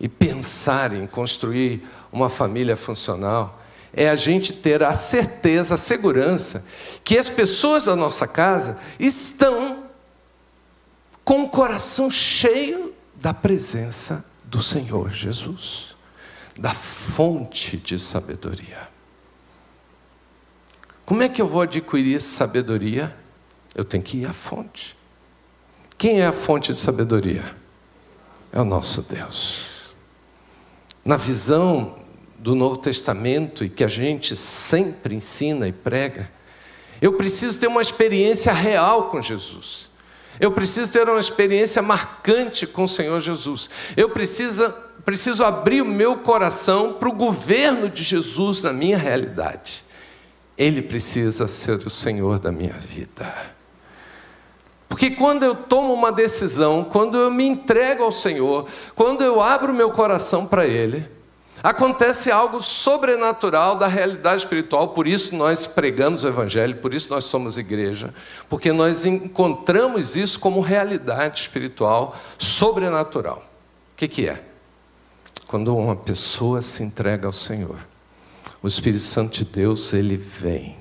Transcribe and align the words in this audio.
e 0.00 0.08
pensar 0.08 0.92
em 0.92 1.06
construir 1.06 1.88
uma 2.10 2.28
família 2.28 2.76
funcional 2.76 3.62
é 3.92 4.10
a 4.10 4.16
gente 4.16 4.52
ter 4.52 4.82
a 4.82 4.94
certeza, 4.94 5.74
a 5.74 5.78
segurança 5.78 6.66
que 7.04 7.16
as 7.16 7.30
pessoas 7.30 7.84
da 7.84 7.94
nossa 7.94 8.26
casa 8.26 8.80
estão 8.98 9.84
com 11.24 11.44
o 11.44 11.48
coração 11.48 12.10
cheio 12.10 12.92
da 13.14 13.32
presença 13.32 14.24
do 14.42 14.60
Senhor 14.60 15.08
Jesus, 15.10 15.94
da 16.58 16.74
fonte 16.74 17.76
de 17.76 17.96
sabedoria. 17.96 18.91
Como 21.04 21.22
é 21.22 21.28
que 21.28 21.42
eu 21.42 21.46
vou 21.46 21.62
adquirir 21.62 22.20
sabedoria? 22.20 23.14
Eu 23.74 23.84
tenho 23.84 24.02
que 24.02 24.18
ir 24.18 24.26
à 24.26 24.32
fonte. 24.32 24.96
Quem 25.98 26.20
é 26.20 26.26
a 26.26 26.32
fonte 26.32 26.72
de 26.72 26.78
sabedoria? 26.78 27.54
É 28.52 28.60
o 28.60 28.64
nosso 28.64 29.02
Deus. 29.02 29.94
Na 31.04 31.16
visão 31.16 31.98
do 32.38 32.54
Novo 32.54 32.76
Testamento 32.76 33.64
e 33.64 33.68
que 33.68 33.84
a 33.84 33.88
gente 33.88 34.36
sempre 34.36 35.14
ensina 35.14 35.68
e 35.68 35.72
prega, 35.72 36.30
eu 37.00 37.14
preciso 37.14 37.58
ter 37.58 37.66
uma 37.66 37.82
experiência 37.82 38.52
real 38.52 39.08
com 39.08 39.20
Jesus. 39.20 39.90
Eu 40.38 40.50
preciso 40.52 40.90
ter 40.90 41.08
uma 41.08 41.20
experiência 41.20 41.82
marcante 41.82 42.66
com 42.66 42.84
o 42.84 42.88
Senhor 42.88 43.20
Jesus. 43.20 43.68
Eu 43.96 44.10
preciso, 44.10 44.72
preciso 45.04 45.44
abrir 45.44 45.82
o 45.82 45.86
meu 45.86 46.18
coração 46.18 46.94
para 46.94 47.08
o 47.08 47.12
governo 47.14 47.88
de 47.88 48.02
Jesus 48.02 48.62
na 48.62 48.72
minha 48.72 48.98
realidade. 48.98 49.84
Ele 50.56 50.82
precisa 50.82 51.48
ser 51.48 51.78
o 51.86 51.90
Senhor 51.90 52.38
da 52.38 52.52
minha 52.52 52.74
vida. 52.74 53.52
Porque 54.88 55.10
quando 55.10 55.42
eu 55.42 55.54
tomo 55.54 55.94
uma 55.94 56.12
decisão, 56.12 56.84
quando 56.84 57.16
eu 57.16 57.30
me 57.30 57.46
entrego 57.46 58.02
ao 58.02 58.12
Senhor, 58.12 58.66
quando 58.94 59.24
eu 59.24 59.40
abro 59.40 59.72
meu 59.72 59.90
coração 59.90 60.46
para 60.46 60.66
Ele, 60.66 61.08
acontece 61.62 62.30
algo 62.30 62.60
sobrenatural 62.60 63.76
da 63.76 63.86
realidade 63.86 64.42
espiritual. 64.42 64.88
Por 64.88 65.06
isso 65.06 65.34
nós 65.34 65.66
pregamos 65.66 66.24
o 66.24 66.28
Evangelho, 66.28 66.76
por 66.76 66.92
isso 66.92 67.08
nós 67.08 67.24
somos 67.24 67.56
igreja, 67.56 68.12
porque 68.50 68.70
nós 68.70 69.06
encontramos 69.06 70.14
isso 70.14 70.38
como 70.38 70.60
realidade 70.60 71.40
espiritual 71.40 72.14
sobrenatural. 72.36 73.38
O 73.94 73.96
que, 73.96 74.06
que 74.06 74.28
é? 74.28 74.42
Quando 75.46 75.74
uma 75.74 75.96
pessoa 75.96 76.60
se 76.60 76.82
entrega 76.82 77.26
ao 77.26 77.32
Senhor 77.32 77.91
o 78.62 78.68
Espírito 78.68 79.02
Santo 79.02 79.44
de 79.44 79.44
Deus, 79.44 79.92
ele 79.92 80.16
vem, 80.16 80.76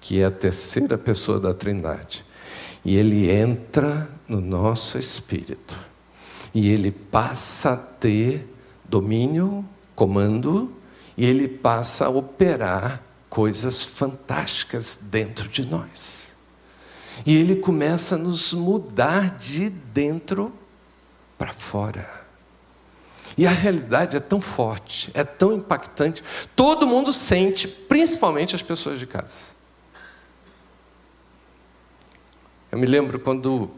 que 0.00 0.20
é 0.20 0.24
a 0.24 0.30
terceira 0.30 0.98
pessoa 0.98 1.38
da 1.38 1.54
Trindade, 1.54 2.24
e 2.84 2.96
ele 2.96 3.30
entra 3.30 4.08
no 4.28 4.40
nosso 4.40 4.98
espírito, 4.98 5.78
e 6.52 6.70
ele 6.70 6.90
passa 6.90 7.72
a 7.72 7.76
ter 7.76 8.46
domínio, 8.84 9.64
comando, 9.94 10.72
e 11.16 11.24
ele 11.24 11.46
passa 11.46 12.06
a 12.06 12.10
operar 12.10 13.02
coisas 13.28 13.84
fantásticas 13.84 14.98
dentro 15.02 15.48
de 15.48 15.64
nós. 15.64 16.34
E 17.24 17.36
ele 17.36 17.56
começa 17.56 18.16
a 18.16 18.18
nos 18.18 18.52
mudar 18.52 19.36
de 19.36 19.70
dentro 19.70 20.52
para 21.38 21.52
fora. 21.52 22.23
E 23.36 23.46
a 23.46 23.50
realidade 23.50 24.16
é 24.16 24.20
tão 24.20 24.40
forte, 24.40 25.10
é 25.14 25.24
tão 25.24 25.52
impactante, 25.52 26.22
todo 26.54 26.86
mundo 26.86 27.12
sente, 27.12 27.66
principalmente 27.66 28.54
as 28.54 28.62
pessoas 28.62 28.98
de 28.98 29.06
casa. 29.06 29.54
Eu 32.70 32.78
me 32.78 32.86
lembro 32.86 33.18
quando 33.18 33.70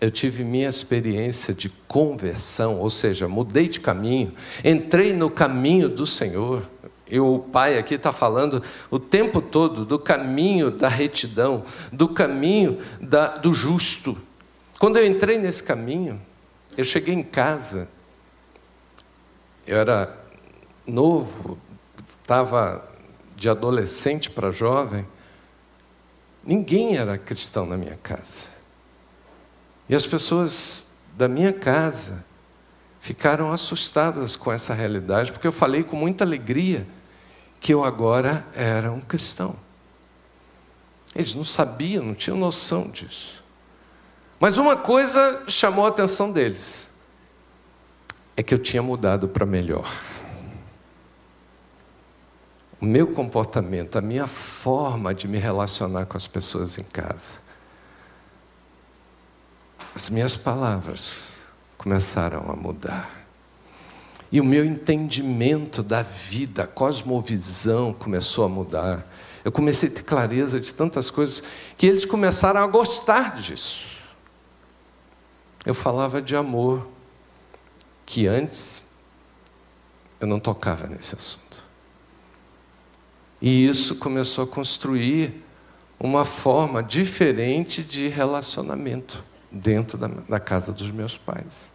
eu 0.00 0.10
tive 0.10 0.44
minha 0.44 0.68
experiência 0.68 1.52
de 1.52 1.68
conversão, 1.86 2.78
ou 2.78 2.88
seja, 2.88 3.28
mudei 3.28 3.68
de 3.68 3.80
caminho, 3.80 4.32
entrei 4.64 5.12
no 5.12 5.28
caminho 5.28 5.88
do 5.88 6.06
Senhor. 6.06 6.62
E 7.10 7.18
o 7.18 7.40
pai 7.40 7.76
aqui 7.76 7.94
está 7.94 8.12
falando 8.12 8.62
o 8.90 8.98
tempo 8.98 9.42
todo 9.42 9.84
do 9.84 9.98
caminho 9.98 10.70
da 10.70 10.88
retidão, 10.88 11.64
do 11.92 12.08
caminho 12.08 12.78
da, 13.00 13.36
do 13.36 13.52
justo. 13.52 14.16
Quando 14.78 14.96
eu 14.96 15.06
entrei 15.06 15.36
nesse 15.36 15.62
caminho, 15.62 16.20
eu 16.78 16.84
cheguei 16.84 17.14
em 17.14 17.22
casa 17.22 17.88
eu 19.66 19.78
era 19.78 20.18
novo, 20.86 21.58
estava 22.20 22.88
de 23.36 23.48
adolescente 23.48 24.30
para 24.30 24.50
jovem, 24.50 25.06
ninguém 26.44 26.96
era 26.96 27.16
cristão 27.16 27.66
na 27.66 27.76
minha 27.76 27.96
casa. 27.96 28.50
E 29.88 29.94
as 29.94 30.06
pessoas 30.06 30.88
da 31.16 31.26
minha 31.26 31.52
casa 31.52 32.24
ficaram 33.00 33.50
assustadas 33.50 34.36
com 34.36 34.52
essa 34.52 34.74
realidade, 34.74 35.32
porque 35.32 35.46
eu 35.46 35.52
falei 35.52 35.82
com 35.82 35.96
muita 35.96 36.24
alegria 36.24 36.86
que 37.58 37.72
eu 37.74 37.84
agora 37.84 38.46
era 38.54 38.92
um 38.92 39.00
cristão. 39.00 39.56
Eles 41.14 41.34
não 41.34 41.44
sabiam, 41.44 42.04
não 42.04 42.14
tinham 42.14 42.38
noção 42.38 42.88
disso. 42.88 43.42
Mas 44.38 44.56
uma 44.56 44.76
coisa 44.76 45.44
chamou 45.48 45.84
a 45.84 45.88
atenção 45.88 46.30
deles: 46.30 46.89
é 48.40 48.42
que 48.42 48.54
eu 48.54 48.58
tinha 48.58 48.82
mudado 48.82 49.28
para 49.28 49.44
melhor. 49.44 49.86
O 52.80 52.86
meu 52.86 53.08
comportamento, 53.08 53.98
a 53.98 54.00
minha 54.00 54.26
forma 54.26 55.12
de 55.12 55.28
me 55.28 55.36
relacionar 55.36 56.06
com 56.06 56.16
as 56.16 56.26
pessoas 56.26 56.78
em 56.78 56.82
casa, 56.82 57.40
as 59.94 60.08
minhas 60.08 60.34
palavras 60.34 61.50
começaram 61.76 62.50
a 62.50 62.56
mudar. 62.56 63.10
E 64.32 64.40
o 64.40 64.44
meu 64.44 64.64
entendimento 64.64 65.82
da 65.82 66.00
vida, 66.00 66.62
a 66.62 66.66
cosmovisão 66.66 67.92
começou 67.92 68.46
a 68.46 68.48
mudar. 68.48 69.06
Eu 69.44 69.52
comecei 69.52 69.90
a 69.90 69.92
ter 69.92 70.02
clareza 70.02 70.58
de 70.58 70.72
tantas 70.72 71.10
coisas 71.10 71.42
que 71.76 71.86
eles 71.86 72.06
começaram 72.06 72.62
a 72.62 72.66
gostar 72.66 73.36
disso. 73.36 73.98
Eu 75.66 75.74
falava 75.74 76.22
de 76.22 76.34
amor, 76.34 76.86
que 78.10 78.26
antes 78.26 78.82
eu 80.18 80.26
não 80.26 80.40
tocava 80.40 80.88
nesse 80.88 81.14
assunto. 81.14 81.62
E 83.40 83.68
isso 83.68 83.94
começou 83.94 84.42
a 84.42 84.46
construir 84.48 85.44
uma 85.96 86.24
forma 86.24 86.82
diferente 86.82 87.84
de 87.84 88.08
relacionamento 88.08 89.22
dentro 89.48 89.96
da, 89.96 90.08
da 90.08 90.40
casa 90.40 90.72
dos 90.72 90.90
meus 90.90 91.16
pais. 91.16 91.70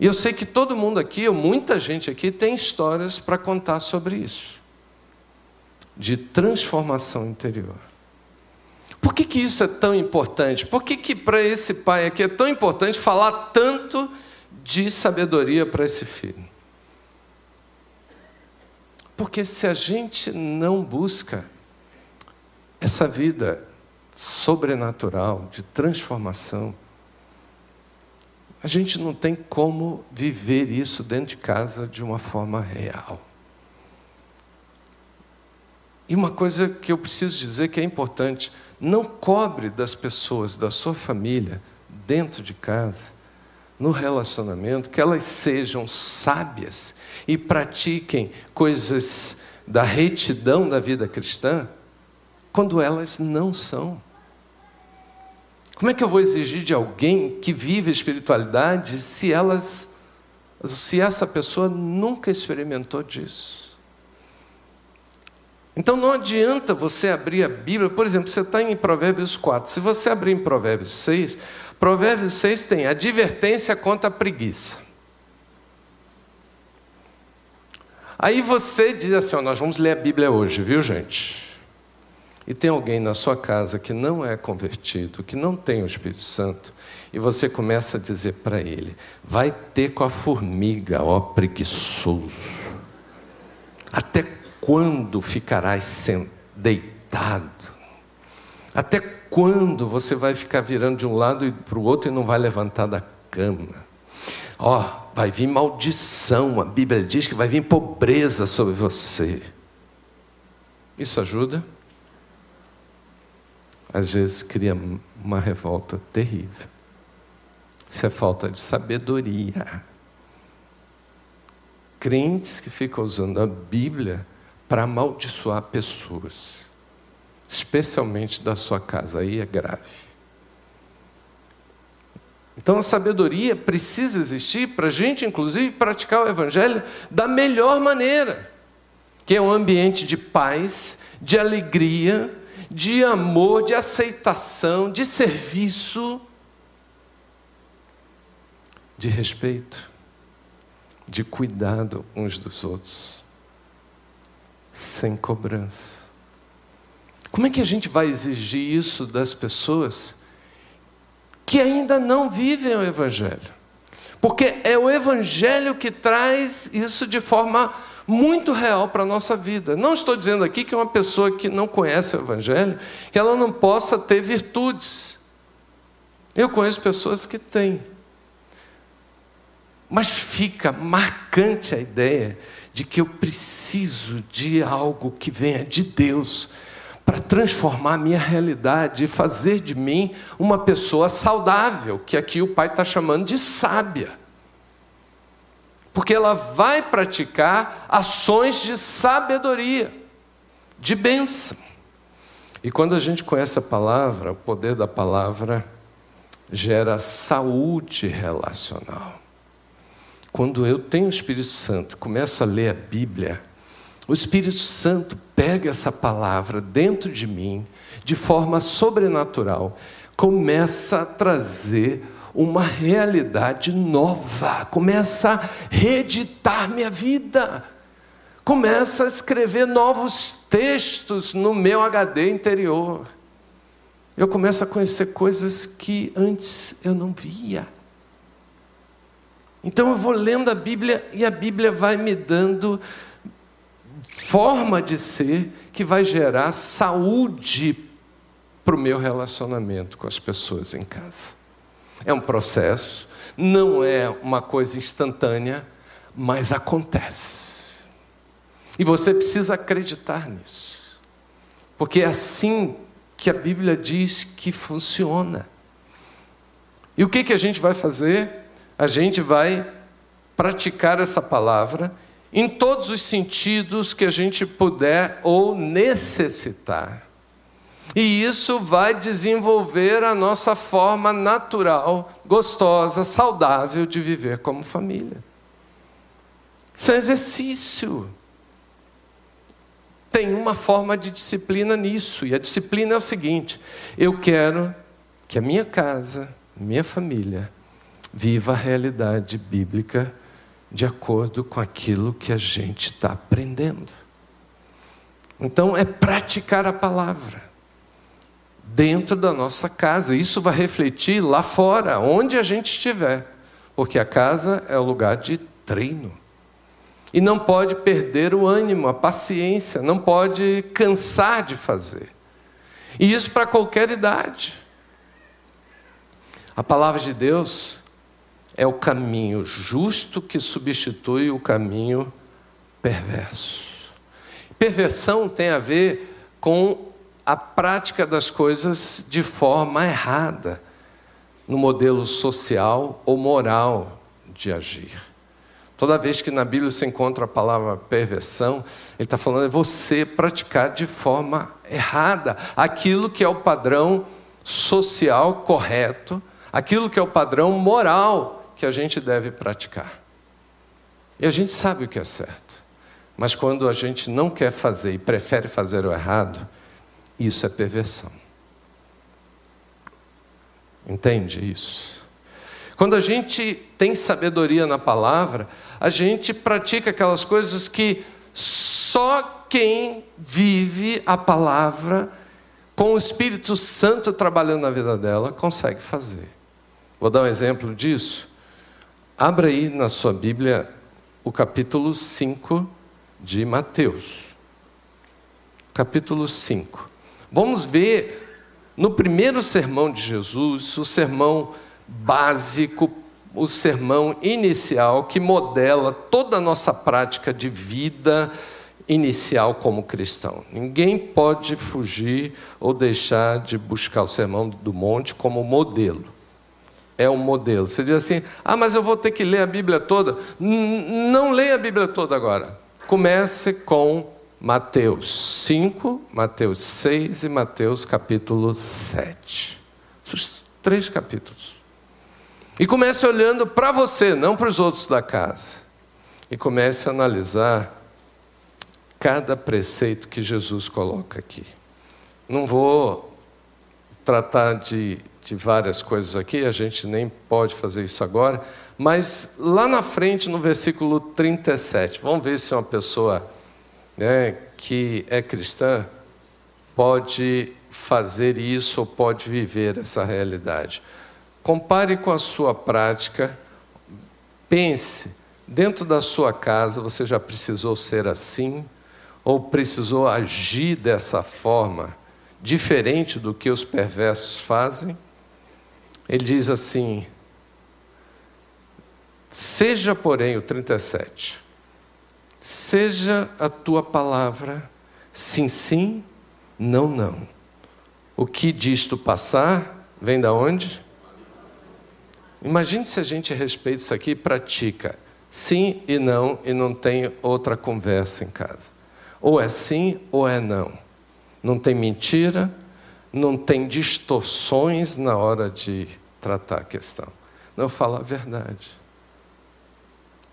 E 0.00 0.06
eu 0.06 0.12
sei 0.12 0.32
que 0.32 0.44
todo 0.44 0.76
mundo 0.76 0.98
aqui, 0.98 1.28
ou 1.28 1.34
muita 1.34 1.78
gente 1.78 2.10
aqui, 2.10 2.32
tem 2.32 2.52
histórias 2.52 3.20
para 3.20 3.38
contar 3.38 3.78
sobre 3.78 4.16
isso 4.16 4.60
de 5.96 6.16
transformação 6.16 7.24
interior. 7.28 7.76
Por 9.00 9.14
que, 9.14 9.24
que 9.24 9.38
isso 9.38 9.62
é 9.62 9.68
tão 9.68 9.94
importante? 9.94 10.66
Por 10.66 10.82
que, 10.82 10.96
que 10.96 11.14
para 11.14 11.40
esse 11.40 11.74
pai 11.74 12.06
aqui 12.06 12.24
é 12.24 12.28
tão 12.28 12.48
importante 12.48 12.98
falar 12.98 13.50
tanto 13.52 14.10
de 14.62 14.90
sabedoria 14.90 15.66
para 15.66 15.84
esse 15.84 16.04
filho? 16.04 16.44
Porque 19.16 19.44
se 19.44 19.66
a 19.66 19.74
gente 19.74 20.32
não 20.32 20.82
busca 20.82 21.44
essa 22.80 23.06
vida 23.06 23.62
sobrenatural, 24.14 25.48
de 25.50 25.62
transformação, 25.62 26.74
a 28.62 28.66
gente 28.66 28.98
não 28.98 29.12
tem 29.12 29.34
como 29.34 30.04
viver 30.10 30.70
isso 30.70 31.02
dentro 31.02 31.26
de 31.26 31.36
casa 31.36 31.86
de 31.86 32.02
uma 32.02 32.18
forma 32.18 32.60
real. 32.60 33.20
E 36.08 36.14
uma 36.14 36.30
coisa 36.30 36.68
que 36.68 36.92
eu 36.92 36.98
preciso 36.98 37.38
dizer 37.38 37.68
que 37.68 37.80
é 37.80 37.84
importante: 37.84 38.52
não 38.80 39.04
cobre 39.04 39.70
das 39.70 39.94
pessoas 39.94 40.56
da 40.56 40.70
sua 40.70 40.94
família, 40.94 41.62
dentro 42.06 42.42
de 42.42 42.54
casa, 42.54 43.12
no 43.82 43.90
relacionamento, 43.90 44.88
que 44.88 45.00
elas 45.00 45.24
sejam 45.24 45.88
sábias 45.88 46.94
e 47.26 47.36
pratiquem 47.36 48.30
coisas 48.54 49.38
da 49.66 49.82
retidão 49.82 50.68
da 50.68 50.78
vida 50.78 51.08
cristã, 51.08 51.68
quando 52.52 52.80
elas 52.80 53.18
não 53.18 53.52
são. 53.52 54.00
Como 55.74 55.90
é 55.90 55.94
que 55.94 56.04
eu 56.04 56.08
vou 56.08 56.20
exigir 56.20 56.62
de 56.62 56.72
alguém 56.72 57.40
que 57.40 57.52
vive 57.52 57.90
espiritualidade 57.90 58.98
se 58.98 59.32
elas 59.32 59.88
se 60.64 61.00
essa 61.00 61.26
pessoa 61.26 61.68
nunca 61.68 62.30
experimentou 62.30 63.02
disso? 63.02 63.76
Então 65.74 65.96
não 65.96 66.12
adianta 66.12 66.72
você 66.72 67.08
abrir 67.08 67.42
a 67.42 67.48
Bíblia, 67.48 67.90
por 67.90 68.06
exemplo, 68.06 68.28
você 68.28 68.42
está 68.42 68.62
em 68.62 68.76
Provérbios 68.76 69.36
4. 69.36 69.72
Se 69.72 69.80
você 69.80 70.08
abrir 70.08 70.30
em 70.30 70.38
Provérbios 70.38 70.92
6, 70.92 71.36
Provérbios 71.82 72.34
6 72.34 72.62
tem 72.62 72.86
advertência 72.86 73.74
contra 73.74 74.06
a 74.06 74.10
preguiça. 74.12 74.82
Aí 78.16 78.40
você 78.40 78.92
diz 78.92 79.12
assim: 79.12 79.34
ó, 79.34 79.42
nós 79.42 79.58
vamos 79.58 79.78
ler 79.78 79.90
a 79.90 80.00
Bíblia 80.00 80.30
hoje, 80.30 80.62
viu 80.62 80.80
gente? 80.80 81.58
E 82.46 82.54
tem 82.54 82.70
alguém 82.70 83.00
na 83.00 83.14
sua 83.14 83.36
casa 83.36 83.80
que 83.80 83.92
não 83.92 84.24
é 84.24 84.36
convertido, 84.36 85.24
que 85.24 85.34
não 85.34 85.56
tem 85.56 85.82
o 85.82 85.86
Espírito 85.86 86.20
Santo, 86.20 86.72
e 87.12 87.18
você 87.18 87.48
começa 87.48 87.96
a 87.96 88.00
dizer 88.00 88.34
para 88.34 88.60
ele: 88.60 88.96
vai 89.24 89.52
ter 89.74 89.92
com 89.92 90.04
a 90.04 90.08
formiga, 90.08 91.02
ó 91.02 91.18
preguiçoso. 91.18 92.70
Até 93.92 94.24
quando 94.60 95.20
ficarás 95.20 96.06
deitado? 96.54 97.72
Até 98.72 99.21
quando 99.32 99.86
você 99.86 100.14
vai 100.14 100.34
ficar 100.34 100.60
virando 100.60 100.98
de 100.98 101.06
um 101.06 101.14
lado 101.14 101.50
para 101.64 101.78
o 101.78 101.82
outro 101.82 102.10
e 102.10 102.14
não 102.14 102.22
vai 102.22 102.38
levantar 102.38 102.84
da 102.84 103.02
cama? 103.30 103.86
Ó, 104.58 104.78
oh, 104.78 105.14
vai 105.14 105.30
vir 105.30 105.48
maldição, 105.48 106.60
a 106.60 106.64
Bíblia 106.66 107.02
diz 107.02 107.26
que 107.26 107.34
vai 107.34 107.48
vir 107.48 107.62
pobreza 107.62 108.44
sobre 108.44 108.74
você. 108.74 109.42
Isso 110.98 111.18
ajuda? 111.18 111.64
Às 113.90 114.12
vezes 114.12 114.42
cria 114.42 114.78
uma 115.24 115.40
revolta 115.40 115.98
terrível. 116.12 116.68
Isso 117.88 118.04
é 118.04 118.10
falta 118.10 118.50
de 118.50 118.60
sabedoria. 118.60 119.82
Crentes 121.98 122.60
que 122.60 122.68
ficam 122.68 123.02
usando 123.02 123.40
a 123.40 123.46
Bíblia 123.46 124.26
para 124.68 124.82
amaldiçoar 124.82 125.62
pessoas, 125.62 126.70
especialmente 127.52 128.42
da 128.42 128.56
sua 128.56 128.80
casa. 128.80 129.20
Aí 129.20 129.38
é 129.38 129.44
grave. 129.44 130.10
Então 132.56 132.78
a 132.78 132.82
sabedoria 132.82 133.54
precisa 133.54 134.18
existir 134.18 134.68
para 134.68 134.86
a 134.86 134.90
gente, 134.90 135.26
inclusive, 135.26 135.70
praticar 135.72 136.24
o 136.24 136.28
Evangelho 136.28 136.82
da 137.10 137.28
melhor 137.28 137.78
maneira, 137.78 138.50
que 139.26 139.36
é 139.36 139.40
um 139.40 139.50
ambiente 139.50 140.06
de 140.06 140.16
paz, 140.16 140.98
de 141.20 141.38
alegria, 141.38 142.34
de 142.70 143.04
amor, 143.04 143.62
de 143.62 143.74
aceitação, 143.74 144.90
de 144.90 145.04
serviço, 145.04 146.20
de 148.96 149.08
respeito, 149.08 149.90
de 151.06 151.22
cuidado 151.22 152.04
uns 152.16 152.38
dos 152.38 152.64
outros 152.64 153.22
sem 154.72 155.16
cobrança. 155.18 156.01
Como 157.32 157.46
é 157.46 157.50
que 157.50 157.62
a 157.62 157.64
gente 157.64 157.88
vai 157.88 158.06
exigir 158.06 158.60
isso 158.60 159.06
das 159.06 159.32
pessoas 159.32 160.16
que 161.46 161.58
ainda 161.58 161.98
não 161.98 162.28
vivem 162.28 162.76
o 162.76 162.84
Evangelho? 162.84 163.54
Porque 164.20 164.56
é 164.62 164.76
o 164.76 164.90
Evangelho 164.90 165.74
que 165.74 165.90
traz 165.90 166.70
isso 166.74 167.06
de 167.06 167.20
forma 167.20 167.72
muito 168.06 168.52
real 168.52 168.88
para 168.88 169.02
a 169.02 169.06
nossa 169.06 169.34
vida. 169.34 169.74
Não 169.74 169.94
estou 169.94 170.14
dizendo 170.14 170.44
aqui 170.44 170.62
que 170.62 170.74
uma 170.74 170.86
pessoa 170.86 171.34
que 171.34 171.48
não 171.48 171.66
conhece 171.66 172.14
o 172.14 172.20
Evangelho, 172.20 172.78
que 173.10 173.18
ela 173.18 173.34
não 173.34 173.50
possa 173.50 173.98
ter 173.98 174.20
virtudes. 174.20 175.20
Eu 176.34 176.50
conheço 176.50 176.82
pessoas 176.82 177.24
que 177.24 177.38
têm. 177.38 177.82
Mas 179.88 180.08
fica 180.10 180.70
marcante 180.70 181.74
a 181.74 181.78
ideia 181.78 182.38
de 182.74 182.84
que 182.84 183.00
eu 183.00 183.06
preciso 183.06 184.22
de 184.30 184.62
algo 184.62 185.10
que 185.10 185.30
venha 185.30 185.64
de 185.64 185.82
Deus 185.82 186.50
para 187.12 187.20
transformar 187.20 187.92
a 187.92 187.98
minha 187.98 188.18
realidade 188.18 189.04
e 189.04 189.06
fazer 189.06 189.60
de 189.60 189.74
mim 189.74 190.14
uma 190.38 190.60
pessoa 190.60 191.10
saudável, 191.10 191.98
que 191.98 192.16
aqui 192.16 192.40
o 192.40 192.46
pai 192.46 192.68
está 192.68 192.86
chamando 192.86 193.26
de 193.26 193.38
sábia. 193.38 194.12
Porque 195.92 196.14
ela 196.14 196.32
vai 196.32 196.80
praticar 196.80 197.84
ações 197.86 198.62
de 198.62 198.78
sabedoria, 198.78 199.92
de 200.78 200.94
bênção. 200.94 201.58
E 202.64 202.70
quando 202.70 202.94
a 202.94 202.98
gente 202.98 203.22
conhece 203.22 203.58
a 203.58 203.62
palavra, 203.62 204.32
o 204.32 204.36
poder 204.36 204.74
da 204.74 204.88
palavra 204.88 205.66
gera 206.50 206.96
saúde 206.96 208.06
relacional. 208.06 209.20
Quando 210.32 210.66
eu 210.66 210.78
tenho 210.78 211.04
o 211.04 211.10
Espírito 211.10 211.44
Santo, 211.44 211.98
começo 211.98 212.42
a 212.42 212.46
ler 212.46 212.70
a 212.70 212.74
Bíblia, 212.74 213.42
o 214.08 214.12
Espírito 214.12 214.58
Santo 214.58 215.16
pega 215.36 215.70
essa 215.70 215.92
palavra 215.92 216.60
dentro 216.60 217.10
de 217.10 217.26
mim, 217.26 217.66
de 218.04 218.16
forma 218.16 218.60
sobrenatural, 218.60 219.78
começa 220.16 221.02
a 221.02 221.06
trazer 221.06 222.04
uma 222.34 222.62
realidade 222.62 223.70
nova, 223.72 224.64
começa 224.64 225.32
a 225.32 225.50
reeditar 225.70 226.68
minha 226.68 226.90
vida, 226.90 227.64
começa 228.44 229.04
a 229.04 229.06
escrever 229.06 229.66
novos 229.66 230.46
textos 230.50 231.34
no 231.34 231.54
meu 231.54 231.80
HD 231.80 232.30
interior. 232.30 233.06
Eu 234.16 234.26
começo 234.26 234.64
a 234.64 234.66
conhecer 234.66 235.06
coisas 235.06 235.64
que 235.64 236.12
antes 236.16 236.74
eu 236.84 236.94
não 236.94 237.12
via. 237.12 237.66
Então 239.64 239.90
eu 239.90 239.96
vou 239.96 240.12
lendo 240.12 240.50
a 240.50 240.54
Bíblia 240.54 241.04
e 241.12 241.24
a 241.24 241.30
Bíblia 241.30 241.70
vai 241.70 241.96
me 241.96 242.14
dando 242.14 242.80
forma 244.02 244.82
de 244.82 244.96
ser 244.98 245.52
que 245.72 245.84
vai 245.84 246.04
gerar 246.04 246.52
saúde 246.52 247.88
para 248.64 248.74
o 248.74 248.78
meu 248.78 248.98
relacionamento 248.98 249.98
com 249.98 250.06
as 250.06 250.18
pessoas 250.18 250.74
em 250.74 250.82
casa. 250.82 251.34
É 252.04 252.12
um 252.12 252.20
processo, 252.20 253.08
não 253.36 253.82
é 253.82 254.08
uma 254.08 254.42
coisa 254.42 254.78
instantânea, 254.78 255.66
mas 256.14 256.52
acontece. 256.52 257.84
E 258.78 258.84
você 258.84 259.12
precisa 259.12 259.54
acreditar 259.54 260.28
nisso, 260.28 261.00
porque 261.76 262.00
é 262.00 262.06
assim 262.06 262.76
que 263.16 263.30
a 263.30 263.34
Bíblia 263.34 263.76
diz 263.76 264.24
que 264.24 264.50
funciona. 264.50 265.48
E 266.96 267.04
o 267.04 267.08
que, 267.08 267.22
que 267.22 267.32
a 267.32 267.38
gente 267.38 267.60
vai 267.60 267.74
fazer? 267.74 268.30
A 268.76 268.86
gente 268.86 269.20
vai 269.20 269.70
praticar 270.36 271.00
essa 271.00 271.22
palavra 271.22 271.94
em 272.32 272.48
todos 272.48 272.88
os 272.88 273.02
sentidos 273.02 273.92
que 273.92 274.04
a 274.04 274.10
gente 274.10 274.46
puder 274.46 275.20
ou 275.22 275.54
necessitar. 275.54 277.06
E 277.94 278.24
isso 278.24 278.58
vai 278.58 278.94
desenvolver 278.94 280.02
a 280.02 280.14
nossa 280.14 280.56
forma 280.56 281.12
natural, 281.12 282.10
gostosa, 282.24 283.04
saudável 283.04 283.84
de 283.84 284.00
viver 284.00 284.38
como 284.38 284.62
família. 284.62 285.22
Isso 286.74 286.90
é 286.90 286.96
exercício. 286.96 288.08
Tem 290.10 290.34
uma 290.34 290.54
forma 290.54 290.96
de 290.96 291.10
disciplina 291.10 291.76
nisso, 291.76 292.26
e 292.26 292.34
a 292.34 292.38
disciplina 292.38 292.94
é 292.94 292.96
o 292.96 293.00
seguinte: 293.00 293.60
eu 293.98 294.18
quero 294.18 294.74
que 295.28 295.38
a 295.38 295.42
minha 295.42 295.64
casa, 295.64 296.34
minha 296.56 296.84
família, 296.84 297.52
viva 298.12 298.52
a 298.52 298.56
realidade 298.56 299.36
bíblica 299.36 300.14
de 300.72 300.86
acordo 300.86 301.44
com 301.44 301.60
aquilo 301.60 302.14
que 302.14 302.32
a 302.32 302.36
gente 302.38 302.86
está 302.86 303.12
aprendendo. 303.12 303.92
Então, 305.38 305.76
é 305.76 305.84
praticar 305.84 306.66
a 306.66 306.72
palavra 306.72 307.42
dentro 308.64 309.14
da 309.14 309.32
nossa 309.32 309.68
casa. 309.68 310.16
Isso 310.16 310.40
vai 310.40 310.54
refletir 310.54 311.20
lá 311.20 311.42
fora, 311.42 311.98
onde 311.98 312.38
a 312.38 312.42
gente 312.42 312.72
estiver, 312.72 313.26
porque 313.76 313.98
a 313.98 314.04
casa 314.04 314.64
é 314.68 314.78
o 314.78 314.82
lugar 314.82 315.16
de 315.16 315.36
treino. 315.36 316.12
E 317.12 317.20
não 317.20 317.38
pode 317.38 317.74
perder 317.74 318.34
o 318.34 318.46
ânimo, 318.46 318.88
a 318.88 318.94
paciência, 318.94 319.82
não 319.82 319.98
pode 319.98 320.64
cansar 320.72 321.42
de 321.42 321.54
fazer. 321.54 322.08
E 322.98 323.12
isso 323.12 323.30
para 323.30 323.46
qualquer 323.46 323.90
idade. 323.90 324.54
A 326.56 326.62
palavra 326.62 327.00
de 327.00 327.12
Deus 327.12 327.81
é 328.56 328.66
o 328.66 328.72
caminho 328.72 329.44
justo 329.44 330.20
que 330.20 330.38
substitui 330.38 331.30
o 331.30 331.40
caminho 331.40 332.12
perverso. 332.80 333.90
Perversão 334.58 335.28
tem 335.28 335.50
a 335.50 335.58
ver 335.58 336.16
com 336.40 336.92
a 337.24 337.36
prática 337.36 338.06
das 338.06 338.30
coisas 338.30 339.04
de 339.08 339.22
forma 339.22 339.84
errada, 339.84 340.60
no 341.46 341.58
modelo 341.58 342.06
social 342.06 343.02
ou 343.04 343.16
moral 343.16 344.00
de 344.32 344.52
agir. 344.52 344.92
Toda 345.76 345.98
vez 345.98 346.22
que 346.22 346.30
na 346.30 346.44
Bíblia 346.44 346.70
se 346.70 346.86
encontra 346.86 347.24
a 347.24 347.28
palavra 347.28 347.76
perversão, 347.76 348.64
ele 348.98 349.04
está 349.04 349.18
falando 349.18 349.48
de 349.48 349.52
você 349.52 350.06
praticar 350.06 350.70
de 350.70 350.86
forma 350.86 351.52
errada 351.68 352.36
aquilo 352.56 353.10
que 353.10 353.24
é 353.24 353.28
o 353.28 353.34
padrão 353.34 354.06
social 354.44 355.42
correto, 355.42 356.22
aquilo 356.52 356.88
que 356.88 356.98
é 356.98 357.02
o 357.02 357.06
padrão 357.06 357.50
moral 357.52 358.41
que 358.62 358.66
a 358.66 358.70
gente 358.70 359.00
deve 359.00 359.32
praticar. 359.32 360.00
E 361.18 361.26
a 361.26 361.32
gente 361.32 361.50
sabe 361.50 361.82
o 361.82 361.88
que 361.88 361.98
é 361.98 362.04
certo. 362.04 362.54
Mas 363.16 363.34
quando 363.34 363.68
a 363.68 363.72
gente 363.72 364.08
não 364.08 364.30
quer 364.30 364.52
fazer 364.52 364.92
e 364.92 364.98
prefere 364.98 365.48
fazer 365.48 365.84
o 365.84 365.92
errado, 365.92 366.46
isso 367.18 367.44
é 367.44 367.48
perversão. 367.48 368.12
Entende 370.86 371.40
isso? 371.50 372.04
Quando 372.76 372.94
a 372.94 373.00
gente 373.00 373.56
tem 373.76 373.96
sabedoria 373.96 374.64
na 374.64 374.78
palavra, 374.78 375.48
a 375.80 375.90
gente 375.90 376.32
pratica 376.32 376.90
aquelas 376.90 377.24
coisas 377.24 377.66
que 377.66 378.04
só 378.32 379.44
quem 379.48 380.04
vive 380.16 381.02
a 381.04 381.18
palavra 381.18 382.12
com 382.76 382.94
o 382.94 382.98
Espírito 382.98 383.56
Santo 383.56 384.12
trabalhando 384.12 384.60
na 384.60 384.70
vida 384.70 384.96
dela 384.96 385.32
consegue 385.32 385.82
fazer. 385.82 386.28
Vou 387.00 387.10
dar 387.10 387.22
um 387.22 387.26
exemplo 387.26 387.74
disso. 387.74 388.30
Abra 389.22 389.46
aí 389.46 389.68
na 389.68 389.88
sua 389.88 390.12
Bíblia 390.12 390.68
o 391.22 391.30
capítulo 391.30 391.94
5 391.94 392.68
de 393.20 393.44
Mateus. 393.44 394.24
Capítulo 395.72 396.26
5. 396.26 396.90
Vamos 397.30 397.64
ver 397.64 398.42
no 398.76 398.90
primeiro 398.90 399.40
sermão 399.40 399.92
de 399.92 400.02
Jesus, 400.02 400.76
o 400.76 400.84
sermão 400.84 401.52
básico, 401.86 402.90
o 403.32 403.46
sermão 403.46 404.16
inicial 404.22 405.04
que 405.04 405.20
modela 405.20 405.92
toda 405.92 406.38
a 406.38 406.40
nossa 406.40 406.74
prática 406.74 407.32
de 407.32 407.48
vida 407.48 408.28
inicial 408.88 409.54
como 409.54 409.84
cristão. 409.84 410.44
Ninguém 410.52 410.98
pode 410.98 411.54
fugir 411.54 412.32
ou 412.58 412.74
deixar 412.74 413.38
de 413.38 413.56
buscar 413.56 414.02
o 414.02 414.08
sermão 414.08 414.48
do 414.48 414.72
monte 414.72 415.14
como 415.14 415.44
modelo 415.44 416.11
é 416.96 417.08
um 417.08 417.16
modelo. 417.16 417.68
Você 417.68 417.82
diz 417.82 417.94
assim: 417.94 418.22
ah, 418.44 418.56
mas 418.56 418.74
eu 418.74 418.82
vou 418.82 418.96
ter 418.96 419.10
que 419.10 419.24
ler 419.24 419.42
a 419.42 419.46
Bíblia 419.46 419.80
toda. 419.80 420.16
Não 420.38 421.32
leia 421.32 421.54
a 421.54 421.58
Bíblia 421.58 421.88
toda 421.88 422.14
agora. 422.14 422.58
Comece 422.86 423.54
com 423.54 424.10
Mateus 424.40 425.44
5, 425.46 426.02
Mateus 426.12 426.58
6 426.60 427.24
e 427.24 427.28
Mateus 427.28 427.84
capítulo 427.84 428.54
7. 428.54 429.60
Os 430.12 430.42
três 430.62 430.88
capítulos. 430.88 431.56
E 432.58 432.66
comece 432.66 433.06
olhando 433.06 433.46
para 433.46 433.72
você, 433.72 434.14
não 434.14 434.36
para 434.36 434.48
os 434.48 434.58
outros 434.58 434.86
da 434.86 435.00
casa. 435.00 435.62
E 436.30 436.36
comece 436.36 436.88
a 436.88 436.92
analisar 436.92 437.82
cada 438.98 439.36
preceito 439.36 440.08
que 440.08 440.22
Jesus 440.22 440.68
coloca 440.68 441.18
aqui. 441.18 441.44
Não 442.28 442.46
vou 442.46 443.16
tratar 444.04 444.54
de 444.54 444.98
de 445.24 445.34
várias 445.36 445.82
coisas 445.82 446.16
aqui, 446.16 446.44
a 446.44 446.50
gente 446.50 446.86
nem 446.86 447.08
pode 447.28 447.54
fazer 447.54 447.84
isso 447.84 448.02
agora, 448.02 448.42
mas 448.76 449.36
lá 449.38 449.68
na 449.68 449.82
frente, 449.82 450.28
no 450.28 450.38
versículo 450.38 450.98
37, 450.98 452.00
vamos 452.02 452.24
ver 452.24 452.38
se 452.38 452.52
uma 452.54 452.62
pessoa 452.62 453.30
né, 453.96 454.36
que 454.56 455.06
é 455.08 455.22
cristã 455.22 455.86
pode 456.74 457.52
fazer 457.70 458.36
isso 458.36 458.80
ou 458.80 458.86
pode 458.86 459.28
viver 459.28 459.78
essa 459.78 460.04
realidade. 460.04 460.82
Compare 461.42 461.96
com 461.96 462.10
a 462.10 462.18
sua 462.18 462.54
prática, 462.54 463.38
pense, 464.48 465.16
dentro 465.46 465.84
da 465.84 466.00
sua 466.00 466.32
casa 466.32 466.80
você 466.80 467.06
já 467.06 467.20
precisou 467.20 467.76
ser 467.76 468.08
assim 468.08 468.64
ou 469.24 469.40
precisou 469.40 470.08
agir 470.08 470.76
dessa 470.76 471.22
forma, 471.22 471.96
diferente 472.40 473.20
do 473.20 473.32
que 473.32 473.50
os 473.50 473.64
perversos 473.64 474.40
fazem? 474.40 474.96
Ele 476.08 476.24
diz 476.24 476.50
assim: 476.50 477.06
Seja, 479.30 479.94
porém, 479.94 480.36
o 480.36 480.42
37, 480.42 481.40
seja 482.40 483.28
a 483.38 483.48
tua 483.48 483.82
palavra 483.82 484.70
sim, 485.12 485.48
sim, 485.48 486.04
não, 486.58 486.88
não. 486.88 487.26
O 488.16 488.26
que 488.26 488.52
disto 488.52 488.96
passar 488.96 489.86
vem 490.00 490.20
da 490.20 490.32
onde? 490.32 490.82
Imagine 492.42 492.84
se 492.84 493.00
a 493.00 493.02
gente 493.02 493.32
respeita 493.32 493.80
isso 493.80 493.94
aqui 493.94 494.10
e 494.10 494.16
pratica 494.16 494.98
sim 495.32 495.82
e 495.88 495.98
não 495.98 496.38
e 496.44 496.52
não 496.52 496.74
tem 496.74 497.10
outra 497.22 497.56
conversa 497.56 498.22
em 498.22 498.28
casa. 498.28 498.70
Ou 499.20 499.40
é 499.40 499.48
sim 499.48 499.98
ou 500.12 500.28
é 500.28 500.38
não. 500.38 500.70
Não 501.42 501.58
tem 501.58 501.74
mentira, 501.74 502.52
não 503.12 503.36
tem 503.36 503.68
distorções 503.68 504.96
na 504.96 505.16
hora 505.16 505.50
de 505.50 505.86
tratar 506.20 506.58
a 506.58 506.64
questão. 506.64 507.08
Não, 507.56 507.66
eu 507.66 507.68
falo 507.68 507.96
a 507.96 508.02
verdade. 508.02 508.70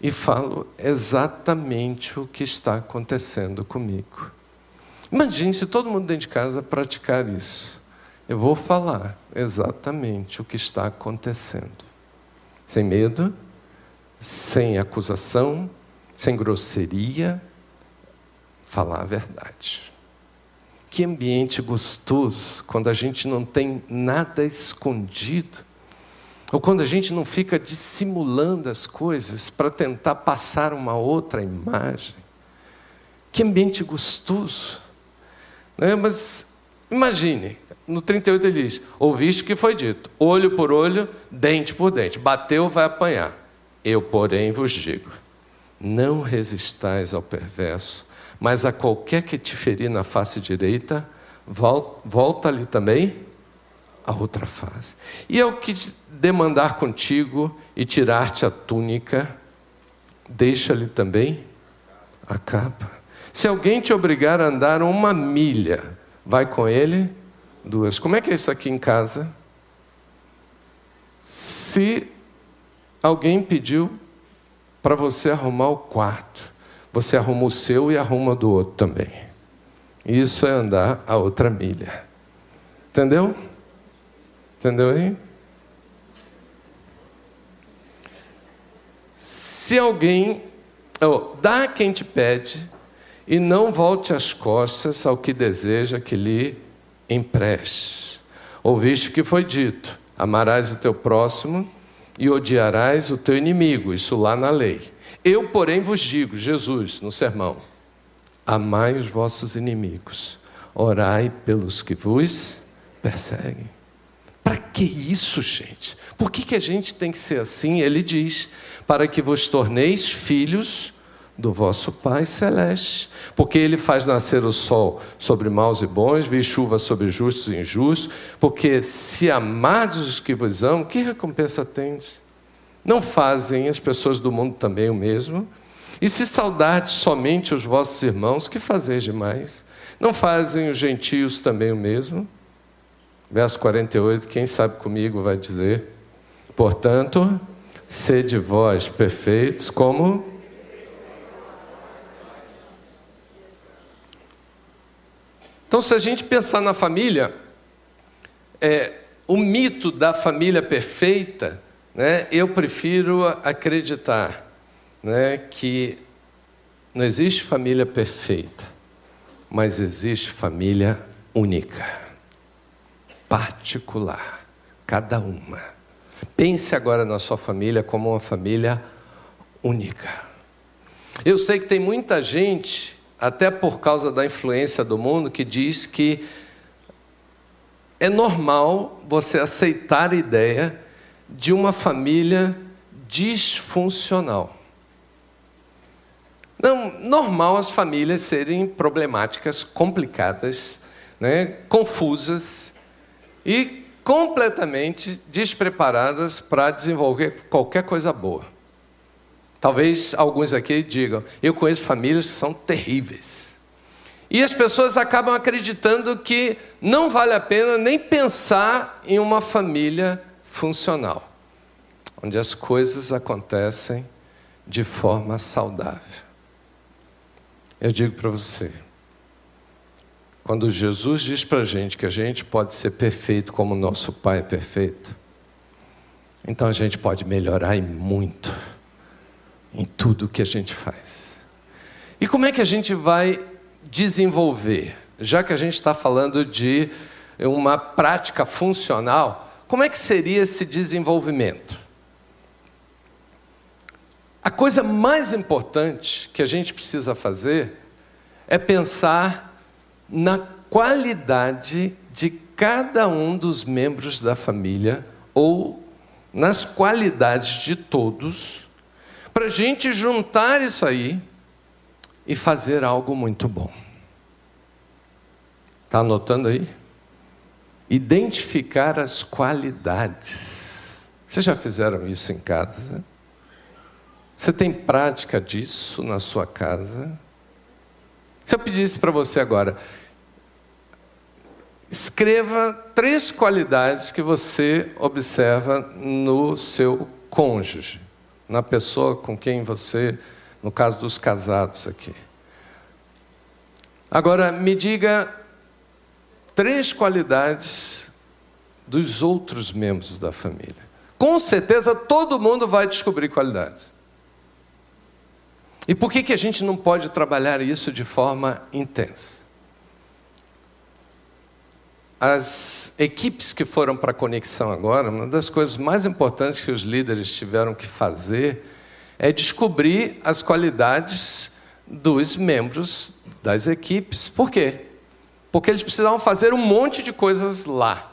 E 0.01 0.11
falo 0.11 0.65
exatamente 0.77 2.17
o 2.19 2.25
que 2.25 2.43
está 2.43 2.75
acontecendo 2.75 3.65
comigo. 3.65 4.31
Imagine 5.11 5.53
se 5.53 5.65
todo 5.65 5.89
mundo 5.89 6.05
dentro 6.05 6.21
de 6.21 6.27
casa 6.29 6.61
praticar 6.61 7.27
isso. 7.27 7.83
Eu 8.27 8.37
vou 8.37 8.55
falar 8.55 9.17
exatamente 9.35 10.39
o 10.39 10.45
que 10.45 10.55
está 10.55 10.85
acontecendo. 10.85 11.83
Sem 12.67 12.83
medo, 12.83 13.33
sem 14.21 14.77
acusação, 14.77 15.69
sem 16.15 16.35
grosseria, 16.35 17.41
falar 18.63 19.01
a 19.01 19.05
verdade. 19.05 19.88
Que 20.89 21.03
ambiente 21.03 21.61
gostoso 21.61 22.63
quando 22.65 22.89
a 22.89 22.93
gente 22.93 23.27
não 23.27 23.45
tem 23.45 23.83
nada 23.87 24.43
escondido 24.43 25.59
ou 26.51 26.59
quando 26.59 26.81
a 26.81 26.85
gente 26.85 27.13
não 27.13 27.23
fica 27.23 27.59
dissimulando 27.59 28.69
as 28.69 28.87
coisas 28.87 29.49
para 29.49 29.69
tentar 29.69 30.15
passar 30.15 30.73
uma 30.73 30.95
outra 30.95 31.43
imagem. 31.43 32.15
Que 33.31 33.43
ambiente 33.43 33.83
gostoso. 33.83 34.81
Né? 35.77 35.95
Mas 35.95 36.57
imagine, 36.89 37.55
no 37.87 38.01
38 38.01 38.47
ele 38.47 38.63
diz: 38.63 38.81
Ouviste 38.97 39.43
que 39.43 39.55
foi 39.55 39.75
dito, 39.75 40.09
olho 40.17 40.55
por 40.55 40.71
olho, 40.71 41.07
dente 41.29 41.75
por 41.75 41.91
dente. 41.91 42.17
Bateu, 42.17 42.67
vai 42.67 42.85
apanhar. 42.85 43.33
Eu, 43.85 44.01
porém, 44.01 44.51
vos 44.51 44.71
digo: 44.71 45.11
não 45.79 46.21
resistais 46.21 47.13
ao 47.13 47.21
perverso, 47.21 48.07
mas 48.39 48.65
a 48.65 48.71
qualquer 48.71 49.23
que 49.23 49.37
te 49.37 49.55
ferir 49.55 49.89
na 49.89 50.03
face 50.03 50.39
direita, 50.39 51.07
volta-lhe 51.45 52.65
também 52.65 53.15
a 54.05 54.13
outra 54.13 54.45
face. 54.45 54.95
E 55.27 55.39
ao 55.41 55.53
que 55.53 55.73
demandar 56.09 56.75
contigo 56.75 57.55
e 57.75 57.85
tirar-te 57.85 58.45
a 58.45 58.51
túnica, 58.51 59.35
deixa-lhe 60.27 60.87
também 60.87 61.43
a 62.27 62.37
capa. 62.37 62.89
Se 63.33 63.47
alguém 63.47 63.81
te 63.81 63.93
obrigar 63.93 64.41
a 64.41 64.45
andar 64.45 64.81
uma 64.81 65.13
milha, 65.13 65.97
vai 66.25 66.45
com 66.45 66.67
ele 66.67 67.13
duas. 67.63 67.99
Como 67.99 68.15
é 68.15 68.21
que 68.21 68.31
é 68.31 68.35
isso 68.35 68.49
aqui 68.49 68.69
em 68.69 68.77
casa? 68.77 69.33
Se 71.23 72.07
alguém 73.03 73.41
pediu 73.41 73.91
para 74.81 74.95
você 74.95 75.29
arrumar 75.29 75.69
o 75.69 75.77
quarto, 75.77 76.53
você 76.91 77.17
arruma 77.17 77.45
o 77.45 77.51
seu 77.51 77.91
e 77.91 77.97
arruma 77.97 78.35
do 78.35 78.49
outro 78.49 78.73
também. 78.73 79.11
Isso 80.05 80.47
é 80.47 80.51
andar 80.51 81.03
a 81.05 81.15
outra 81.15 81.49
milha. 81.49 82.03
Entendeu? 82.89 83.35
Entendeu 84.59 84.89
aí? 84.89 85.15
Se 89.15 89.77
alguém 89.77 90.43
oh, 91.01 91.35
dá 91.41 91.63
a 91.63 91.67
quem 91.67 91.91
te 91.91 92.03
pede 92.03 92.69
e 93.27 93.39
não 93.39 93.71
volte 93.71 94.13
as 94.13 94.33
costas 94.33 95.05
ao 95.05 95.15
que 95.15 95.31
deseja 95.31 95.99
que 95.99 96.15
lhe 96.15 96.57
empreste. 97.07 98.19
Ouviste 98.63 99.11
que 99.11 99.23
foi 99.23 99.43
dito: 99.43 99.99
amarás 100.17 100.71
o 100.71 100.77
teu 100.77 100.93
próximo 100.93 101.69
e 102.17 102.29
odiarás 102.29 103.11
o 103.11 103.17
teu 103.17 103.37
inimigo. 103.37 103.93
Isso 103.93 104.19
lá 104.19 104.35
na 104.35 104.49
lei. 104.49 104.81
Eu, 105.23 105.49
porém, 105.49 105.81
vos 105.81 105.99
digo, 105.99 106.37
Jesus, 106.37 107.01
no 107.01 107.11
sermão: 107.11 107.57
amai 108.45 108.95
os 108.95 109.07
vossos 109.07 109.55
inimigos, 109.55 110.39
orai 110.73 111.31
pelos 111.45 111.81
que 111.81 111.95
vos 111.95 112.59
perseguem. 113.01 113.69
Para 114.43 114.57
que 114.57 114.83
isso, 114.83 115.41
gente? 115.41 115.97
Por 116.17 116.31
que, 116.31 116.43
que 116.43 116.55
a 116.55 116.59
gente 116.59 116.93
tem 116.93 117.11
que 117.11 117.17
ser 117.17 117.39
assim? 117.39 117.81
Ele 117.81 118.01
diz: 118.01 118.49
para 118.87 119.07
que 119.07 119.21
vos 119.21 119.47
torneis 119.47 120.09
filhos 120.09 120.93
do 121.39 121.53
vosso 121.53 121.91
Pai 121.91 122.25
Celeste. 122.25 123.09
Porque 123.35 123.57
Ele 123.57 123.77
faz 123.77 124.05
nascer 124.05 124.43
o 124.43 124.51
sol 124.51 125.01
sobre 125.17 125.49
maus 125.49 125.81
e 125.81 125.87
bons, 125.87 126.27
vi 126.27 126.43
chuva 126.43 126.77
sobre 126.77 127.09
justos 127.09 127.47
e 127.47 127.57
injustos. 127.57 128.13
Porque 128.39 128.81
se 128.81 129.31
amardes 129.31 129.99
os 129.99 130.19
que 130.19 130.35
vos 130.35 130.63
amam, 130.63 130.83
que 130.83 131.01
recompensa 131.01 131.63
tendes? 131.63 132.21
Não 132.83 133.01
fazem 133.01 133.67
as 133.67 133.79
pessoas 133.79 134.19
do 134.19 134.31
mundo 134.31 134.55
também 134.55 134.89
o 134.89 134.93
mesmo? 134.93 135.47
E 136.01 136.07
se 136.07 136.25
saudardes 136.25 136.93
somente 136.93 137.53
os 137.53 137.65
vossos 137.65 138.01
irmãos, 138.01 138.47
que 138.47 138.59
fazeis 138.59 139.03
demais? 139.03 139.65
Não 139.99 140.13
fazem 140.13 140.69
os 140.69 140.77
gentios 140.77 141.39
também 141.39 141.71
o 141.71 141.75
mesmo? 141.75 142.27
Verso 143.29 143.59
48, 143.59 144.27
quem 144.27 144.45
sabe 144.45 144.77
comigo 144.77 145.21
vai 145.21 145.37
dizer: 145.37 145.89
Portanto, 146.55 147.39
sede 147.87 148.37
vós 148.37 148.87
perfeitos, 148.87 149.69
como 149.69 150.39
Então, 155.69 155.83
se 155.83 155.93
a 155.93 155.99
gente 155.99 156.23
pensar 156.23 156.61
na 156.61 156.73
família, 156.73 157.31
é, 158.59 158.91
o 159.27 159.37
mito 159.37 159.91
da 159.91 160.15
família 160.15 160.63
perfeita, 160.63 161.61
né, 161.99 162.27
eu 162.31 162.47
prefiro 162.47 163.27
acreditar 163.43 164.49
né, 165.03 165.37
que 165.37 165.97
não 166.93 167.03
existe 167.03 167.43
família 167.43 167.85
perfeita, 167.85 168.65
mas 169.49 169.81
existe 169.81 170.29
família 170.29 170.97
única, 171.35 171.85
particular, 173.27 174.47
cada 174.87 175.19
uma. 175.19 175.61
Pense 176.37 176.73
agora 176.73 177.03
na 177.03 177.19
sua 177.19 177.37
família 177.37 177.83
como 177.83 178.11
uma 178.11 178.19
família 178.21 178.81
única. 179.61 180.09
Eu 181.25 181.37
sei 181.37 181.59
que 181.59 181.65
tem 181.65 181.81
muita 181.81 182.23
gente 182.23 182.97
até 183.19 183.51
por 183.51 183.81
causa 183.81 184.09
da 184.09 184.25
influência 184.25 184.85
do 184.85 184.97
mundo, 184.97 185.29
que 185.29 185.43
diz 185.43 185.85
que 185.85 186.25
é 187.99 188.07
normal 188.07 189.03
você 189.05 189.37
aceitar 189.37 190.13
a 190.13 190.15
ideia 190.15 190.87
de 191.29 191.53
uma 191.53 191.71
família 191.71 192.57
disfuncional. 193.07 194.55
Não, 196.61 196.99
normal 196.99 197.55
as 197.55 197.69
famílias 197.69 198.21
serem 198.21 198.67
problemáticas, 198.67 199.63
complicadas, 199.63 200.81
né, 201.19 201.45
confusas 201.69 202.73
e 203.45 203.85
completamente 204.03 205.21
despreparadas 205.27 206.39
para 206.39 206.71
desenvolver 206.71 207.45
qualquer 207.49 207.83
coisa 207.83 208.11
boa. 208.11 208.45
Talvez 209.61 210.13
alguns 210.13 210.53
aqui 210.53 210.83
digam: 210.83 211.23
eu 211.41 211.53
conheço 211.53 211.83
famílias 211.83 212.25
que 212.25 212.31
são 212.33 212.53
terríveis. 212.53 213.49
E 214.29 214.43
as 214.43 214.53
pessoas 214.53 214.95
acabam 214.95 215.33
acreditando 215.33 216.17
que 216.17 216.57
não 216.79 217.09
vale 217.09 217.33
a 217.33 217.39
pena 217.39 217.77
nem 217.77 217.97
pensar 217.97 219.01
em 219.07 219.17
uma 219.17 219.41
família 219.41 220.23
funcional, 220.59 221.31
onde 222.21 222.37
as 222.37 222.53
coisas 222.53 223.13
acontecem 223.13 224.05
de 224.67 224.83
forma 224.83 225.37
saudável. 225.37 226.23
Eu 227.79 227.93
digo 227.93 228.13
para 228.13 228.29
você, 228.29 228.69
quando 230.43 230.69
Jesus 230.69 231.21
diz 231.21 231.45
para 231.45 231.59
a 231.59 231.63
gente 231.63 231.97
que 231.97 232.05
a 232.05 232.09
gente 232.09 232.43
pode 232.43 232.73
ser 232.73 232.91
perfeito 232.91 233.53
como 233.53 233.73
nosso 233.73 234.11
Pai 234.11 234.39
é 234.39 234.41
perfeito, 234.41 235.15
então 236.45 236.67
a 236.67 236.73
gente 236.73 236.97
pode 236.97 237.23
melhorar 237.23 237.77
e 237.77 237.81
muito 237.81 238.53
em 239.73 239.85
tudo 239.85 240.27
que 240.27 240.41
a 240.41 240.45
gente 240.45 240.73
faz. 240.73 241.45
E 242.19 242.27
como 242.27 242.45
é 242.45 242.51
que 242.51 242.59
a 242.59 242.65
gente 242.65 242.93
vai 242.93 243.39
desenvolver? 243.89 244.93
Já 245.21 245.41
que 245.41 245.53
a 245.53 245.57
gente 245.57 245.75
está 245.75 245.93
falando 245.93 246.43
de 246.43 246.89
uma 247.39 247.77
prática 247.77 248.45
funcional, 248.45 249.48
como 249.69 249.83
é 249.83 249.87
que 249.87 249.99
seria 249.99 250.41
esse 250.41 250.65
desenvolvimento? 250.65 251.77
A 254.43 254.49
coisa 254.49 254.81
mais 254.81 255.31
importante 255.31 256.27
que 256.33 256.41
a 256.41 256.45
gente 256.47 256.73
precisa 256.73 257.13
fazer 257.13 257.77
é 258.47 258.57
pensar 258.57 259.55
na 260.09 260.39
qualidade 260.39 261.95
de 262.11 262.31
cada 262.31 263.07
um 263.07 263.37
dos 263.37 263.63
membros 263.63 264.19
da 264.19 264.35
família 264.35 265.05
ou 265.35 265.83
nas 266.33 266.65
qualidades 266.65 267.61
de 267.61 267.75
todos 267.75 268.67
para 269.31 269.45
a 269.45 269.49
gente 269.49 269.93
juntar 269.93 270.63
isso 270.63 270.83
aí 270.83 271.21
e 272.25 272.35
fazer 272.35 272.83
algo 272.83 273.15
muito 273.15 273.47
bom. 273.47 273.71
Está 275.85 275.99
anotando 275.99 276.47
aí? 276.47 276.67
Identificar 277.89 278.99
as 278.99 279.23
qualidades. 279.23 281.07
Vocês 281.25 281.45
já 281.45 281.55
fizeram 281.55 282.07
isso 282.07 282.31
em 282.31 282.39
casa? 282.39 283.03
Você 284.35 284.53
tem 284.53 284.71
prática 284.71 285.41
disso 285.41 286.03
na 286.03 286.19
sua 286.19 286.45
casa? 286.45 287.17
Se 288.45 288.55
eu 288.55 288.59
pedisse 288.59 288.99
para 288.99 289.11
você 289.11 289.39
agora, 289.39 289.77
escreva 291.89 292.73
três 292.93 293.31
qualidades 293.31 294.11
que 294.11 294.21
você 294.21 294.91
observa 294.99 295.79
no 295.79 296.55
seu 296.55 297.07
cônjuge 297.29 298.09
na 298.49 298.63
pessoa 298.63 299.15
com 299.15 299.37
quem 299.37 299.63
você, 299.63 300.17
no 300.63 300.71
caso 300.71 300.99
dos 300.99 301.19
casados 301.19 301.87
aqui. 301.87 302.15
Agora, 304.09 304.51
me 304.51 304.73
diga 304.73 305.31
três 306.59 306.91
qualidades 306.91 308.11
dos 308.85 309.23
outros 309.23 309.71
membros 309.71 310.17
da 310.17 310.29
família. 310.29 310.89
Com 311.17 311.39
certeza 311.39 311.95
todo 311.95 312.37
mundo 312.37 312.67
vai 312.67 312.85
descobrir 312.85 313.29
qualidades. 313.29 313.89
E 315.87 315.95
por 315.95 316.11
que, 316.11 316.21
que 316.21 316.33
a 316.33 316.37
gente 316.37 316.65
não 316.65 316.75
pode 316.75 317.11
trabalhar 317.11 317.61
isso 317.61 317.93
de 317.93 318.03
forma 318.03 318.61
intensa? 318.73 319.39
as 322.19 322.93
equipes 322.99 323.53
que 323.53 323.63
foram 323.63 323.95
para 323.95 324.11
a 324.11 324.13
conexão 324.13 324.69
agora, 324.69 325.09
uma 325.09 325.25
das 325.25 325.49
coisas 325.49 325.77
mais 325.77 326.05
importantes 326.05 326.59
que 326.59 326.69
os 326.69 326.81
líderes 326.81 327.33
tiveram 327.33 327.73
que 327.73 327.87
fazer 327.87 328.65
é 329.17 329.31
descobrir 329.31 330.19
as 330.25 330.41
qualidades 330.41 331.53
dos 331.87 332.35
membros 332.35 333.13
das 333.41 333.65
equipes. 333.65 334.27
Por 334.27 334.51
quê? 334.51 334.88
Porque 335.51 335.69
eles 335.69 335.83
precisavam 335.83 336.19
fazer 336.19 336.53
um 336.53 336.57
monte 336.57 337.01
de 337.01 337.11
coisas 337.11 337.65
lá. 337.65 338.11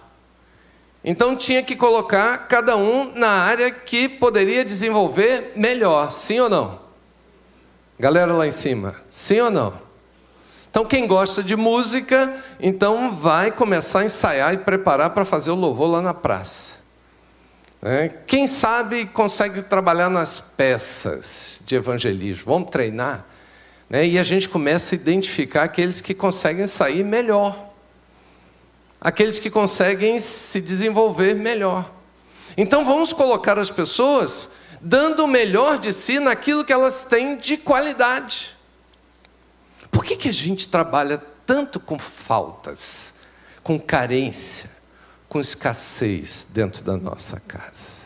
Então 1.05 1.37
tinha 1.37 1.62
que 1.62 1.76
colocar 1.76 2.49
cada 2.49 2.76
um 2.76 3.12
na 3.14 3.28
área 3.28 3.70
que 3.70 4.09
poderia 4.09 4.64
desenvolver 4.64 5.53
melhor, 5.55 6.11
sim 6.11 6.41
ou 6.41 6.49
não? 6.49 6.80
Galera 7.99 8.32
lá 8.32 8.47
em 8.47 8.53
cima, 8.53 8.97
sim 9.09 9.41
ou 9.41 9.51
não? 9.51 9.87
Então 10.68 10.84
quem 10.84 11.07
gosta 11.07 11.43
de 11.43 11.57
música, 11.57 12.34
então 12.61 13.12
vai 13.12 13.51
começar 13.51 14.01
a 14.01 14.05
ensaiar 14.05 14.53
e 14.53 14.59
preparar 14.59 15.11
para 15.11 15.24
fazer 15.24 15.51
o 15.51 15.55
louvor 15.55 15.91
lá 15.91 16.03
na 16.03 16.12
praça. 16.12 16.84
É, 17.82 18.09
quem 18.26 18.47
sabe 18.47 19.07
consegue 19.07 19.62
trabalhar 19.62 20.11
nas 20.11 20.41
peças 20.41 21.62
de 21.64 21.76
evangelismo, 21.76 22.53
vamos 22.53 22.70
treinar, 22.70 23.24
né? 23.89 24.07
e 24.07 24.18
a 24.18 24.22
gente 24.22 24.49
começa 24.49 24.95
a 24.95 24.97
identificar 24.97 25.64
aqueles 25.64 26.01
que 26.01 26.14
conseguem 26.14 26.66
sair 26.66 27.05
melhor 27.05 27.66
aqueles 29.01 29.39
que 29.39 29.51
conseguem 29.51 30.18
se 30.18 30.61
desenvolver 30.61 31.34
melhor. 31.34 31.93
Então 32.57 32.84
vamos 32.84 33.12
colocar 33.12 33.57
as 33.57 33.70
pessoas 33.70 34.51
dando 34.80 35.24
o 35.24 35.28
melhor 35.28 35.78
de 35.78 35.93
si 35.93 36.18
naquilo 36.18 36.64
que 36.64 36.72
elas 36.72 37.05
têm 37.05 37.37
de 37.37 37.57
qualidade. 37.57 38.57
Por 39.91 40.05
que, 40.05 40.16
que 40.16 40.28
a 40.28 40.32
gente 40.32 40.66
trabalha 40.68 41.22
tanto 41.47 41.78
com 41.78 41.99
faltas, 41.99 43.14
com 43.62 43.78
carência, 43.78 44.68
com 45.28 45.39
escassez 45.39 46.47
dentro 46.51 46.82
da 46.82 46.97
nossa 46.97 47.41
casa? 47.41 48.06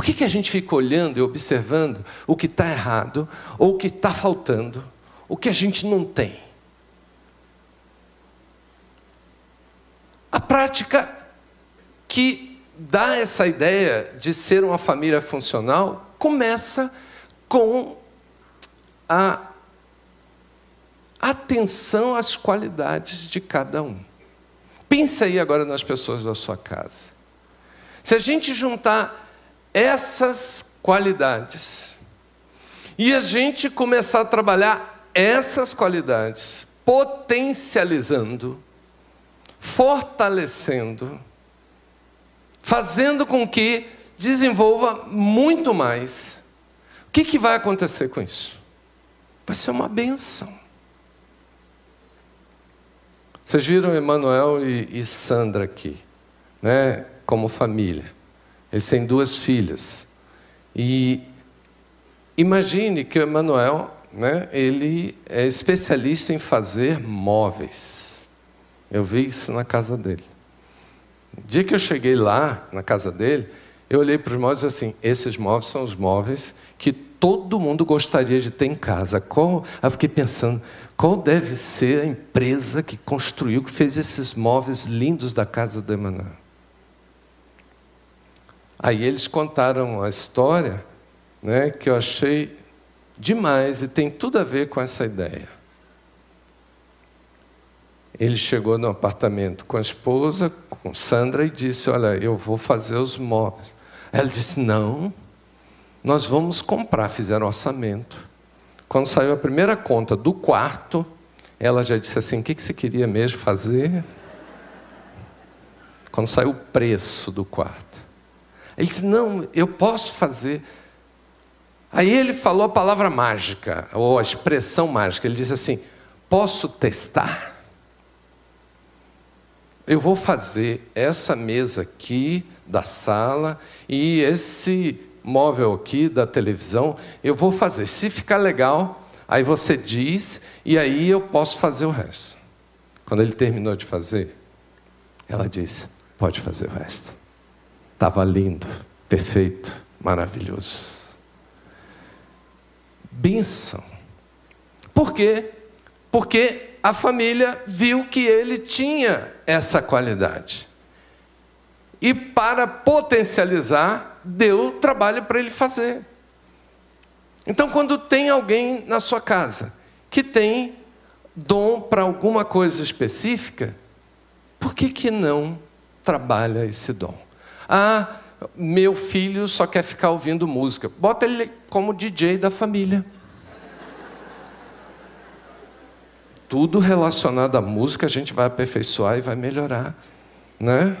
Por 0.00 0.04
que, 0.06 0.14
que 0.14 0.24
a 0.24 0.28
gente 0.28 0.50
fica 0.50 0.74
olhando 0.74 1.18
e 1.18 1.20
observando 1.20 2.02
o 2.26 2.34
que 2.34 2.46
está 2.46 2.66
errado, 2.66 3.28
ou 3.58 3.74
o 3.74 3.76
que 3.76 3.88
está 3.88 4.14
faltando, 4.14 4.82
o 5.28 5.36
que 5.36 5.46
a 5.46 5.52
gente 5.52 5.86
não 5.86 6.06
tem? 6.06 6.40
A 10.32 10.40
prática 10.40 11.14
que 12.08 12.58
dá 12.78 13.14
essa 13.14 13.46
ideia 13.46 14.14
de 14.18 14.32
ser 14.32 14.64
uma 14.64 14.78
família 14.78 15.20
funcional 15.20 16.14
começa 16.18 16.90
com 17.46 17.98
a 19.06 19.50
atenção 21.20 22.14
às 22.14 22.36
qualidades 22.36 23.28
de 23.28 23.38
cada 23.38 23.82
um. 23.82 24.00
Pense 24.88 25.22
aí 25.22 25.38
agora 25.38 25.66
nas 25.66 25.82
pessoas 25.82 26.24
da 26.24 26.34
sua 26.34 26.56
casa. 26.56 27.10
Se 28.02 28.14
a 28.14 28.18
gente 28.18 28.54
juntar 28.54 29.19
essas 29.72 30.74
qualidades 30.82 31.98
e 32.98 33.14
a 33.14 33.20
gente 33.20 33.70
começar 33.70 34.20
a 34.20 34.24
trabalhar 34.26 35.08
essas 35.14 35.72
qualidades, 35.72 36.66
potencializando, 36.84 38.62
fortalecendo, 39.58 41.20
fazendo 42.60 43.24
com 43.24 43.48
que 43.48 43.86
desenvolva 44.18 45.06
muito 45.06 45.72
mais. 45.72 46.42
O 47.08 47.10
que, 47.10 47.24
que 47.24 47.38
vai 47.38 47.56
acontecer 47.56 48.10
com 48.10 48.20
isso? 48.20 48.58
Vai 49.46 49.54
ser 49.54 49.70
uma 49.70 49.88
benção. 49.88 50.60
Vocês 53.42 53.66
viram 53.66 53.94
Emanuel 53.96 54.64
e, 54.64 54.88
e 54.92 55.04
Sandra 55.04 55.64
aqui, 55.64 55.98
né? 56.62 57.06
Como 57.24 57.48
família. 57.48 58.19
Eles 58.72 58.88
têm 58.88 59.04
duas 59.04 59.36
filhas. 59.36 60.06
E 60.74 61.20
imagine 62.36 63.04
que 63.04 63.18
o 63.18 63.22
Emanuel, 63.22 63.90
né? 64.12 64.48
Ele 64.52 65.16
é 65.26 65.46
especialista 65.46 66.32
em 66.32 66.38
fazer 66.38 67.00
móveis. 67.00 68.30
Eu 68.90 69.04
vi 69.04 69.26
isso 69.26 69.52
na 69.52 69.64
casa 69.64 69.96
dele. 69.96 70.24
No 71.36 71.44
dia 71.44 71.62
que 71.62 71.74
eu 71.74 71.78
cheguei 71.78 72.16
lá, 72.16 72.68
na 72.72 72.82
casa 72.82 73.10
dele, 73.10 73.48
eu 73.88 74.00
olhei 74.00 74.18
para 74.18 74.32
os 74.32 74.40
móveis 74.40 74.62
e 74.62 74.66
assim: 74.66 74.94
esses 75.02 75.36
móveis 75.36 75.66
são 75.66 75.82
os 75.82 75.94
móveis 75.94 76.54
que 76.78 76.92
todo 76.92 77.60
mundo 77.60 77.84
gostaria 77.84 78.40
de 78.40 78.50
ter 78.50 78.66
em 78.66 78.74
casa. 78.74 79.20
Qual, 79.20 79.64
eu 79.82 79.90
fiquei 79.90 80.08
pensando, 80.08 80.60
qual 80.96 81.16
deve 81.16 81.54
ser 81.54 82.00
a 82.00 82.06
empresa 82.06 82.82
que 82.82 82.96
construiu, 82.96 83.62
que 83.62 83.70
fez 83.70 83.96
esses 83.96 84.34
móveis 84.34 84.86
lindos 84.86 85.32
da 85.32 85.44
casa 85.44 85.82
do 85.82 85.92
Emanuel? 85.92 86.40
Aí 88.82 89.04
eles 89.04 89.28
contaram 89.28 90.02
a 90.02 90.08
história, 90.08 90.82
né, 91.42 91.70
que 91.70 91.90
eu 91.90 91.94
achei 91.94 92.56
demais 93.18 93.82
e 93.82 93.88
tem 93.88 94.10
tudo 94.10 94.38
a 94.38 94.44
ver 94.44 94.70
com 94.70 94.80
essa 94.80 95.04
ideia. 95.04 95.46
Ele 98.18 98.36
chegou 98.36 98.78
no 98.78 98.88
apartamento 98.88 99.66
com 99.66 99.76
a 99.76 99.80
esposa, 99.82 100.50
com 100.68 100.94
Sandra, 100.94 101.44
e 101.44 101.50
disse: 101.50 101.90
Olha, 101.90 102.16
eu 102.22 102.36
vou 102.36 102.56
fazer 102.56 102.96
os 102.96 103.16
móveis. 103.18 103.74
Ela 104.12 104.28
disse: 104.28 104.60
Não, 104.60 105.12
nós 106.02 106.26
vamos 106.26 106.60
comprar. 106.60 107.08
Fizeram 107.08 107.46
orçamento. 107.46 108.18
Quando 108.88 109.06
saiu 109.06 109.32
a 109.32 109.36
primeira 109.36 109.76
conta 109.76 110.16
do 110.16 110.32
quarto, 110.32 111.04
ela 111.58 111.82
já 111.82 111.96
disse 111.96 112.18
assim: 112.18 112.40
O 112.40 112.42
que 112.42 112.60
você 112.60 112.74
queria 112.74 113.06
mesmo 113.06 113.38
fazer? 113.38 114.04
Quando 116.10 116.26
saiu 116.26 116.50
o 116.50 116.54
preço 116.54 117.30
do 117.30 117.44
quarto. 117.44 117.89
Ele 118.80 118.88
disse: 118.88 119.04
Não, 119.04 119.46
eu 119.54 119.68
posso 119.68 120.14
fazer. 120.14 120.62
Aí 121.92 122.10
ele 122.10 122.34
falou 122.34 122.64
a 122.64 122.68
palavra 122.68 123.10
mágica, 123.10 123.88
ou 123.92 124.18
a 124.18 124.22
expressão 124.22 124.88
mágica. 124.88 125.26
Ele 125.26 125.36
disse 125.36 125.52
assim: 125.52 125.80
Posso 126.28 126.68
testar? 126.68 127.60
eu 129.90 129.98
vou 129.98 130.14
fazer 130.14 130.88
essa 130.94 131.34
mesa 131.34 131.82
aqui 131.82 132.46
da 132.64 132.84
sala 132.84 133.58
e 133.88 134.20
esse 134.20 135.00
móvel 135.20 135.72
aqui 135.72 136.08
da 136.08 136.24
televisão, 136.28 136.96
eu 137.24 137.34
vou 137.34 137.50
fazer. 137.50 137.88
Se 137.88 138.08
ficar 138.08 138.36
legal, 138.36 139.02
aí 139.26 139.42
você 139.42 139.76
diz 139.76 140.40
e 140.64 140.78
aí 140.78 141.08
eu 141.08 141.20
posso 141.20 141.58
fazer 141.58 141.86
o 141.86 141.90
resto. 141.90 142.38
Quando 143.04 143.20
ele 143.20 143.32
terminou 143.32 143.74
de 143.74 143.84
fazer, 143.84 144.36
ela 145.28 145.48
disse: 145.48 145.88
pode 146.16 146.40
fazer 146.40 146.68
o 146.68 146.72
resto. 146.72 147.19
Estava 148.00 148.24
lindo, 148.24 148.66
perfeito, 149.10 149.76
maravilhoso. 150.00 151.18
Benção. 153.10 153.84
Por 154.94 155.12
quê? 155.12 155.50
Porque 156.10 156.76
a 156.82 156.94
família 156.94 157.62
viu 157.66 158.06
que 158.06 158.24
ele 158.24 158.56
tinha 158.56 159.30
essa 159.46 159.82
qualidade. 159.82 160.66
E 162.00 162.14
para 162.14 162.66
potencializar, 162.66 164.18
deu 164.24 164.78
trabalho 164.80 165.24
para 165.24 165.38
ele 165.38 165.50
fazer. 165.50 166.00
Então, 167.46 167.68
quando 167.68 167.98
tem 167.98 168.30
alguém 168.30 168.82
na 168.86 168.98
sua 168.98 169.20
casa 169.20 169.74
que 170.08 170.22
tem 170.22 170.74
dom 171.36 171.82
para 171.82 172.00
alguma 172.00 172.46
coisa 172.46 172.82
específica, 172.82 173.76
por 174.58 174.74
que, 174.74 174.88
que 174.88 175.10
não 175.10 175.58
trabalha 176.02 176.64
esse 176.64 176.94
dom? 176.94 177.28
Ah, 177.70 178.16
meu 178.56 178.96
filho 178.96 179.46
só 179.46 179.66
quer 179.66 179.84
ficar 179.84 180.10
ouvindo 180.10 180.46
música. 180.48 180.90
Bota 180.98 181.24
ele 181.24 181.50
como 181.68 181.94
DJ 181.94 182.36
da 182.36 182.50
família. 182.50 183.04
tudo 186.50 186.80
relacionado 186.80 187.56
à 187.56 187.60
música 187.60 188.06
a 188.06 188.08
gente 188.08 188.34
vai 188.34 188.46
aperfeiçoar 188.46 189.16
e 189.16 189.20
vai 189.20 189.36
melhorar, 189.36 189.94
né? 190.58 190.96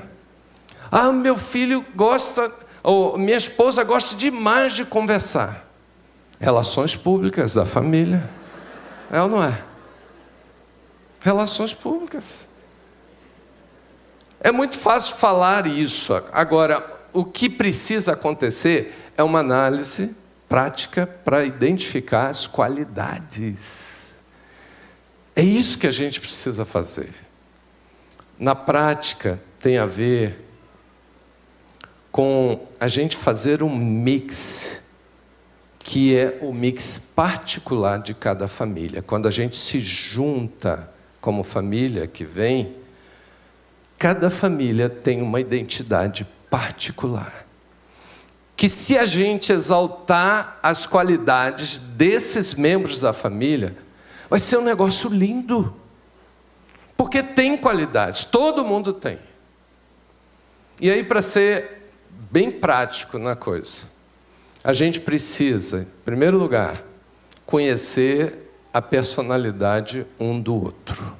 Ah, 0.92 1.10
meu 1.10 1.36
filho 1.36 1.84
gosta, 1.92 2.52
ou 2.84 3.18
minha 3.18 3.36
esposa 3.36 3.82
gosta 3.82 4.14
demais 4.14 4.74
de 4.74 4.84
conversar. 4.84 5.68
Relações 6.38 6.94
públicas 6.94 7.52
da 7.52 7.66
família. 7.66 8.30
É 9.10 9.20
ou 9.20 9.28
não 9.28 9.42
é? 9.42 9.60
Relações 11.20 11.74
públicas. 11.74 12.46
É 14.40 14.50
muito 14.50 14.78
fácil 14.78 15.16
falar 15.16 15.66
isso. 15.66 16.14
Agora, 16.32 16.82
o 17.12 17.24
que 17.24 17.50
precisa 17.50 18.12
acontecer 18.12 19.12
é 19.16 19.22
uma 19.22 19.40
análise 19.40 20.16
prática 20.48 21.06
para 21.06 21.44
identificar 21.44 22.28
as 22.28 22.46
qualidades. 22.46 24.14
É 25.36 25.42
isso 25.42 25.78
que 25.78 25.86
a 25.86 25.92
gente 25.92 26.20
precisa 26.20 26.64
fazer. 26.64 27.10
Na 28.38 28.54
prática, 28.54 29.40
tem 29.60 29.76
a 29.76 29.84
ver 29.84 30.46
com 32.10 32.66
a 32.80 32.88
gente 32.88 33.16
fazer 33.16 33.62
um 33.62 33.74
mix, 33.74 34.82
que 35.78 36.16
é 36.16 36.38
o 36.40 36.52
mix 36.52 36.98
particular 36.98 37.98
de 37.98 38.14
cada 38.14 38.48
família. 38.48 39.02
Quando 39.02 39.28
a 39.28 39.30
gente 39.30 39.56
se 39.56 39.78
junta 39.78 40.90
como 41.20 41.44
família 41.44 42.06
que 42.06 42.24
vem, 42.24 42.79
cada 44.00 44.30
família 44.30 44.90
tem 44.90 45.22
uma 45.22 45.38
identidade 45.38 46.26
particular. 46.50 47.46
Que 48.56 48.68
se 48.68 48.98
a 48.98 49.06
gente 49.06 49.52
exaltar 49.52 50.58
as 50.60 50.86
qualidades 50.86 51.78
desses 51.78 52.54
membros 52.54 52.98
da 52.98 53.12
família, 53.12 53.76
Vai 54.30 54.38
ser 54.38 54.58
um 54.58 54.62
negócio 54.62 55.10
lindo. 55.10 55.74
Porque 56.96 57.20
tem 57.20 57.56
qualidades, 57.56 58.24
todo 58.24 58.64
mundo 58.64 58.92
tem. 58.92 59.18
E 60.80 60.88
aí, 60.88 61.02
para 61.02 61.20
ser 61.20 61.90
bem 62.30 62.50
prático 62.50 63.18
na 63.18 63.34
coisa, 63.34 63.86
a 64.62 64.72
gente 64.72 65.00
precisa, 65.00 65.80
em 65.80 66.04
primeiro 66.04 66.38
lugar, 66.38 66.82
conhecer 67.44 68.52
a 68.72 68.80
personalidade 68.80 70.06
um 70.18 70.40
do 70.40 70.54
outro. 70.54 71.16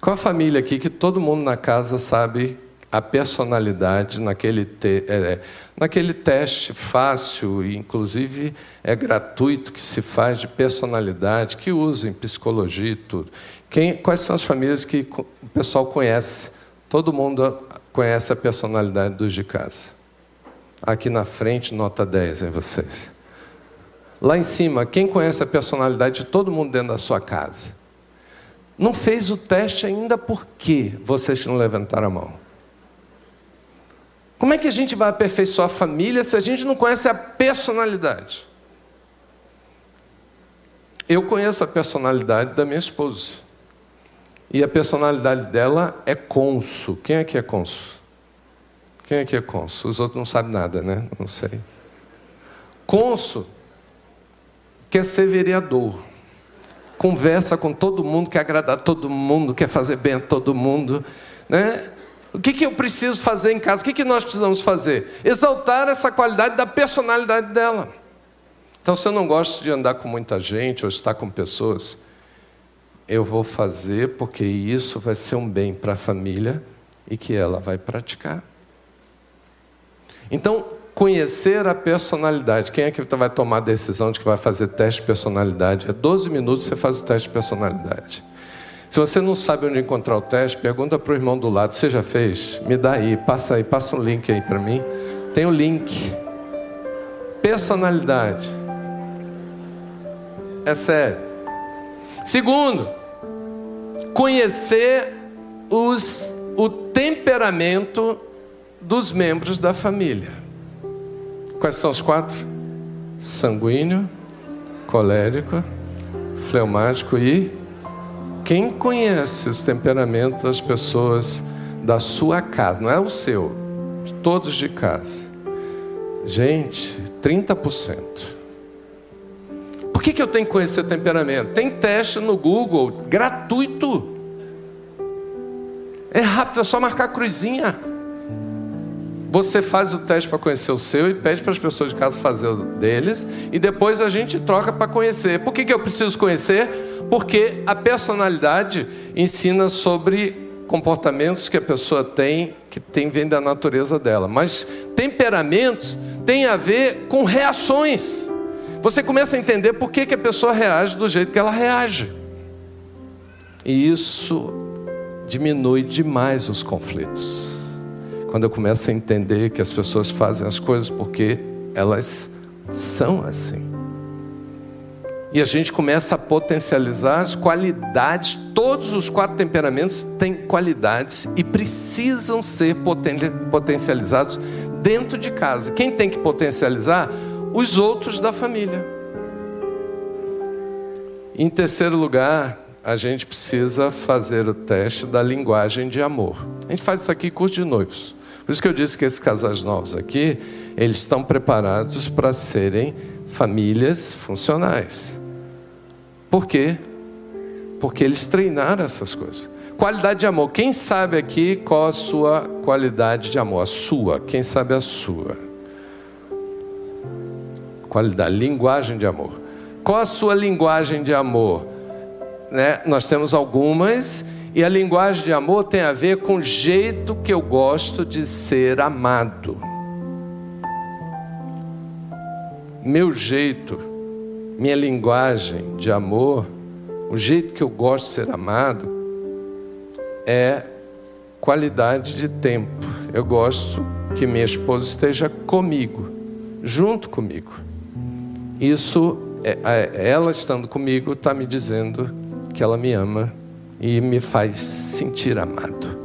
Qual 0.00 0.14
a 0.14 0.16
família 0.16 0.60
aqui 0.60 0.78
que 0.78 0.88
todo 0.88 1.20
mundo 1.20 1.42
na 1.42 1.58
casa 1.58 1.98
sabe 1.98 2.58
a 2.90 3.02
personalidade 3.02 4.18
naquele, 4.18 4.64
te, 4.64 5.04
é, 5.06 5.14
é, 5.14 5.40
naquele 5.76 6.14
teste 6.14 6.72
fácil 6.72 7.62
e 7.62 7.76
inclusive 7.76 8.54
é 8.82 8.96
gratuito 8.96 9.72
que 9.72 9.80
se 9.80 10.00
faz 10.00 10.40
de 10.40 10.48
personalidade, 10.48 11.56
que 11.56 11.70
usa 11.70 12.08
em 12.08 12.12
psicologia 12.14 12.92
e 12.92 12.96
tudo. 12.96 13.30
Quem, 13.68 13.94
quais 13.94 14.20
são 14.20 14.34
as 14.34 14.42
famílias 14.42 14.86
que 14.86 15.06
o 15.16 15.48
pessoal 15.52 15.86
conhece? 15.86 16.52
Todo 16.88 17.12
mundo 17.12 17.58
conhece 17.92 18.32
a 18.32 18.36
personalidade 18.36 19.14
dos 19.14 19.34
de 19.34 19.44
casa. 19.44 19.92
Aqui 20.82 21.10
na 21.10 21.24
frente, 21.24 21.74
nota 21.74 22.06
10 22.06 22.44
em 22.44 22.50
vocês. 22.50 23.12
Lá 24.20 24.36
em 24.36 24.42
cima, 24.42 24.86
quem 24.86 25.06
conhece 25.06 25.42
a 25.42 25.46
personalidade 25.46 26.20
de 26.20 26.26
todo 26.26 26.50
mundo 26.50 26.72
dentro 26.72 26.88
da 26.88 26.98
sua 26.98 27.20
casa? 27.20 27.79
Não 28.80 28.94
fez 28.94 29.30
o 29.30 29.36
teste 29.36 29.84
ainda 29.84 30.16
por 30.16 30.46
que 30.56 30.98
vocês 31.04 31.44
não 31.44 31.58
levantaram 31.58 32.06
a 32.06 32.10
mão? 32.10 32.32
Como 34.38 34.54
é 34.54 34.58
que 34.58 34.66
a 34.66 34.70
gente 34.70 34.96
vai 34.96 35.10
aperfeiçoar 35.10 35.66
a 35.66 35.68
família 35.68 36.24
se 36.24 36.34
a 36.34 36.40
gente 36.40 36.64
não 36.64 36.74
conhece 36.74 37.06
a 37.06 37.12
personalidade? 37.12 38.48
Eu 41.06 41.24
conheço 41.24 41.62
a 41.62 41.66
personalidade 41.66 42.54
da 42.54 42.64
minha 42.64 42.78
esposa. 42.78 43.32
E 44.50 44.62
a 44.62 44.68
personalidade 44.68 45.48
dela 45.50 46.02
é 46.06 46.14
conso. 46.14 46.96
Quem 47.04 47.16
é 47.16 47.24
que 47.24 47.36
é 47.36 47.42
conso? 47.42 48.00
Quem 49.04 49.18
é 49.18 49.24
que 49.26 49.36
é 49.36 49.42
conso? 49.42 49.88
Os 49.88 50.00
outros 50.00 50.16
não 50.16 50.24
sabem 50.24 50.52
nada, 50.52 50.80
né? 50.80 51.06
Não 51.18 51.26
sei. 51.26 51.60
Conso 52.86 53.46
quer 54.88 55.04
ser 55.04 55.26
vereador. 55.26 56.09
Conversa 57.00 57.56
com 57.56 57.72
todo 57.72 58.04
mundo, 58.04 58.28
quer 58.28 58.40
agradar 58.40 58.78
todo 58.80 59.08
mundo, 59.08 59.54
quer 59.54 59.68
fazer 59.68 59.96
bem 59.96 60.12
a 60.12 60.20
todo 60.20 60.54
mundo. 60.54 61.02
Né? 61.48 61.88
O 62.30 62.38
que, 62.38 62.52
que 62.52 62.66
eu 62.66 62.72
preciso 62.72 63.22
fazer 63.22 63.52
em 63.52 63.58
casa? 63.58 63.80
O 63.80 63.84
que, 63.86 63.94
que 63.94 64.04
nós 64.04 64.22
precisamos 64.22 64.60
fazer? 64.60 65.18
Exaltar 65.24 65.88
essa 65.88 66.12
qualidade 66.12 66.58
da 66.58 66.66
personalidade 66.66 67.54
dela. 67.54 67.88
Então, 68.82 68.94
se 68.94 69.08
eu 69.08 69.12
não 69.12 69.26
gosto 69.26 69.62
de 69.62 69.70
andar 69.70 69.94
com 69.94 70.08
muita 70.08 70.38
gente 70.38 70.84
ou 70.84 70.90
estar 70.90 71.14
com 71.14 71.30
pessoas, 71.30 71.96
eu 73.08 73.24
vou 73.24 73.42
fazer 73.42 74.18
porque 74.18 74.44
isso 74.44 75.00
vai 75.00 75.14
ser 75.14 75.36
um 75.36 75.48
bem 75.48 75.72
para 75.72 75.94
a 75.94 75.96
família 75.96 76.62
e 77.08 77.16
que 77.16 77.34
ela 77.34 77.60
vai 77.60 77.78
praticar. 77.78 78.44
Então, 80.30 80.66
conhecer 80.94 81.66
a 81.66 81.74
personalidade. 81.74 82.70
Quem 82.72 82.84
é 82.84 82.90
que 82.90 83.02
vai 83.02 83.30
tomar 83.30 83.58
a 83.58 83.60
decisão 83.60 84.12
de 84.12 84.18
que 84.18 84.24
vai 84.24 84.36
fazer 84.36 84.68
teste 84.68 85.00
de 85.00 85.06
personalidade? 85.06 85.88
É 85.88 85.92
12 85.92 86.28
minutos 86.30 86.64
você 86.64 86.76
faz 86.76 87.00
o 87.00 87.04
teste 87.04 87.28
de 87.28 87.32
personalidade. 87.32 88.24
Se 88.90 88.98
você 88.98 89.20
não 89.20 89.36
sabe 89.36 89.66
onde 89.66 89.78
encontrar 89.78 90.16
o 90.16 90.20
teste, 90.20 90.58
pergunta 90.58 90.98
para 90.98 91.12
o 91.12 91.14
irmão 91.14 91.38
do 91.38 91.48
lado: 91.48 91.74
Você 91.74 91.88
já 91.88 92.02
fez? 92.02 92.60
Me 92.66 92.76
dá 92.76 92.92
aí, 92.92 93.16
passa 93.16 93.54
aí, 93.54 93.62
passa 93.62 93.94
um 93.94 94.02
link 94.02 94.30
aí 94.32 94.42
para 94.42 94.58
mim. 94.58 94.82
Tem 95.32 95.46
o 95.46 95.48
um 95.48 95.52
link. 95.52 96.12
Personalidade. 97.40 98.50
É 100.66 100.74
sério. 100.74 101.18
Segundo, 102.24 102.88
conhecer 104.12 105.16
os, 105.70 106.34
o 106.56 106.68
temperamento 106.68 108.20
dos 108.80 109.12
membros 109.12 109.58
da 109.58 109.72
família. 109.72 110.39
Quais 111.60 111.76
são 111.76 111.90
os 111.90 112.00
quatro? 112.00 112.34
Sanguíneo, 113.18 114.08
colérico, 114.86 115.62
fleumático 116.48 117.18
e 117.18 117.52
quem 118.46 118.70
conhece 118.70 119.50
os 119.50 119.62
temperamentos 119.62 120.42
das 120.42 120.58
pessoas 120.58 121.44
da 121.84 121.98
sua 121.98 122.40
casa, 122.40 122.80
não 122.80 122.88
é 122.90 122.98
o 122.98 123.10
seu, 123.10 123.52
todos 124.22 124.54
de 124.54 124.70
casa. 124.70 125.30
Gente, 126.24 126.98
30%. 127.22 127.96
Por 129.92 130.02
que, 130.02 130.14
que 130.14 130.22
eu 130.22 130.26
tenho 130.26 130.46
que 130.46 130.52
conhecer 130.52 130.84
temperamento? 130.84 131.52
Tem 131.52 131.70
teste 131.70 132.20
no 132.20 132.38
Google, 132.38 133.04
gratuito. 133.06 134.16
É 136.10 136.20
rápido, 136.20 136.60
é 136.60 136.64
só 136.64 136.80
marcar 136.80 137.04
a 137.04 137.08
cruzinha. 137.08 137.89
Você 139.30 139.62
faz 139.62 139.94
o 139.94 139.98
teste 139.98 140.28
para 140.28 140.38
conhecer 140.38 140.72
o 140.72 140.78
seu 140.78 141.08
e 141.08 141.14
pede 141.14 141.40
para 141.40 141.52
as 141.52 141.58
pessoas 141.58 141.90
de 141.90 141.96
casa 141.96 142.18
fazer 142.18 142.48
o 142.48 142.56
deles, 142.56 143.24
e 143.52 143.60
depois 143.60 144.00
a 144.00 144.08
gente 144.08 144.40
troca 144.40 144.72
para 144.72 144.88
conhecer. 144.88 145.38
Por 145.40 145.52
que, 145.52 145.64
que 145.64 145.72
eu 145.72 145.78
preciso 145.78 146.18
conhecer? 146.18 146.68
Porque 147.08 147.62
a 147.64 147.74
personalidade 147.76 148.86
ensina 149.14 149.68
sobre 149.68 150.50
comportamentos 150.66 151.48
que 151.48 151.56
a 151.56 151.60
pessoa 151.60 152.02
tem, 152.02 152.54
que 152.68 152.80
tem 152.80 153.08
vem 153.08 153.26
da 153.26 153.40
natureza 153.40 154.00
dela. 154.00 154.26
Mas 154.26 154.66
temperamentos 154.96 155.96
tem 156.26 156.46
a 156.46 156.56
ver 156.56 157.06
com 157.08 157.22
reações. 157.22 158.28
Você 158.82 159.00
começa 159.00 159.36
a 159.36 159.38
entender 159.38 159.74
por 159.74 159.92
que, 159.92 160.06
que 160.06 160.14
a 160.14 160.18
pessoa 160.18 160.52
reage 160.52 160.96
do 160.96 161.08
jeito 161.08 161.30
que 161.30 161.38
ela 161.38 161.50
reage. 161.52 162.12
E 163.64 163.88
isso 163.90 164.52
diminui 165.28 165.84
demais 165.84 166.48
os 166.48 166.64
conflitos. 166.64 167.59
Quando 168.30 168.44
eu 168.44 168.50
começo 168.50 168.88
a 168.88 168.92
entender 168.92 169.50
que 169.50 169.60
as 169.60 169.72
pessoas 169.72 170.08
fazem 170.08 170.46
as 170.46 170.60
coisas 170.60 170.88
porque 170.88 171.36
elas 171.74 172.30
são 172.72 173.24
assim. 173.24 173.68
E 175.32 175.42
a 175.42 175.44
gente 175.44 175.72
começa 175.72 176.14
a 176.14 176.18
potencializar 176.18 177.18
as 177.18 177.34
qualidades. 177.34 178.36
Todos 178.54 178.92
os 178.92 179.08
quatro 179.08 179.36
temperamentos 179.36 180.04
têm 180.16 180.34
qualidades 180.34 181.28
e 181.36 181.42
precisam 181.42 182.40
ser 182.40 182.76
potencializados 183.50 184.38
dentro 184.80 185.18
de 185.18 185.32
casa. 185.32 185.72
Quem 185.72 185.90
tem 185.90 186.08
que 186.08 186.18
potencializar? 186.18 187.08
Os 187.52 187.78
outros 187.78 188.20
da 188.20 188.32
família. 188.32 188.86
Em 191.36 191.50
terceiro 191.50 191.96
lugar, 191.96 192.60
a 192.82 192.94
gente 192.94 193.26
precisa 193.26 193.90
fazer 193.90 194.48
o 194.48 194.54
teste 194.54 195.04
da 195.04 195.20
linguagem 195.20 195.88
de 195.88 196.00
amor. 196.00 196.46
A 196.68 196.70
gente 196.70 196.82
faz 196.82 197.02
isso 197.02 197.10
aqui 197.10 197.28
curso 197.28 197.54
de 197.54 197.64
noivos. 197.64 198.19
Por 198.44 198.52
isso 198.52 198.60
que 198.60 198.68
eu 198.68 198.72
disse 198.72 198.96
que 198.96 199.04
esses 199.04 199.18
casais 199.18 199.62
novos 199.62 199.94
aqui, 199.94 200.38
eles 200.76 200.98
estão 200.98 201.22
preparados 201.22 202.08
para 202.08 202.32
serem 202.32 202.94
famílias 203.26 204.14
funcionais. 204.14 205.18
Por 206.30 206.46
quê? 206.46 206.78
Porque 207.80 208.04
eles 208.04 208.26
treinaram 208.26 208.84
essas 208.84 209.14
coisas. 209.14 209.48
Qualidade 209.76 210.20
de 210.20 210.26
amor. 210.26 210.50
Quem 210.50 210.72
sabe 210.72 211.16
aqui 211.16 211.56
qual 211.56 211.86
a 211.86 211.92
sua 211.92 212.42
qualidade 212.62 213.30
de 213.30 213.38
amor? 213.38 213.62
A 213.62 213.66
sua. 213.66 214.20
Quem 214.20 214.42
sabe 214.42 214.74
a 214.74 214.80
sua? 214.80 215.36
Qualidade, 217.88 218.36
linguagem 218.36 218.98
de 218.98 219.06
amor. 219.06 219.40
Qual 219.82 219.98
a 219.98 220.06
sua 220.06 220.34
linguagem 220.34 221.02
de 221.02 221.14
amor? 221.14 221.66
Né? 222.50 222.80
Nós 222.84 223.06
temos 223.06 223.32
algumas, 223.32 224.24
e 224.54 224.64
a 224.64 224.68
linguagem 224.68 225.24
de 225.24 225.32
amor 225.32 225.64
tem 225.64 225.80
a 225.80 225.92
ver 225.92 226.18
com 226.18 226.36
o 226.36 226.42
jeito 226.42 227.14
que 227.16 227.32
eu 227.32 227.40
gosto 227.40 228.04
de 228.04 228.26
ser 228.26 228.80
amado. 228.80 229.60
Meu 232.82 233.12
jeito 233.12 233.90
minha 234.60 234.76
linguagem 234.76 235.74
de 235.78 235.90
amor, 235.90 236.46
o 237.08 237.16
jeito 237.16 237.54
que 237.54 237.62
eu 237.62 237.68
gosto 237.70 238.04
de 238.04 238.10
ser 238.10 238.30
amado, 238.30 238.86
é 240.26 240.62
qualidade 241.40 242.14
de 242.14 242.28
tempo. 242.28 242.68
Eu 243.10 243.24
gosto 243.24 243.82
que 244.14 244.26
minha 244.26 244.44
esposa 244.44 244.84
esteja 244.84 245.30
comigo, 245.30 246.10
junto 246.62 247.08
comigo. 247.08 247.52
Isso, 248.60 249.16
é, 249.42 250.10
ela 250.10 250.30
estando 250.30 250.68
comigo, 250.68 251.14
está 251.14 251.32
me 251.32 251.46
dizendo 251.46 252.14
que 252.52 252.62
ela 252.62 252.76
me 252.76 252.92
ama 252.92 253.32
e 253.80 254.00
me 254.00 254.20
faz 254.20 254.60
sentir 254.60 255.38
amado. 255.38 255.98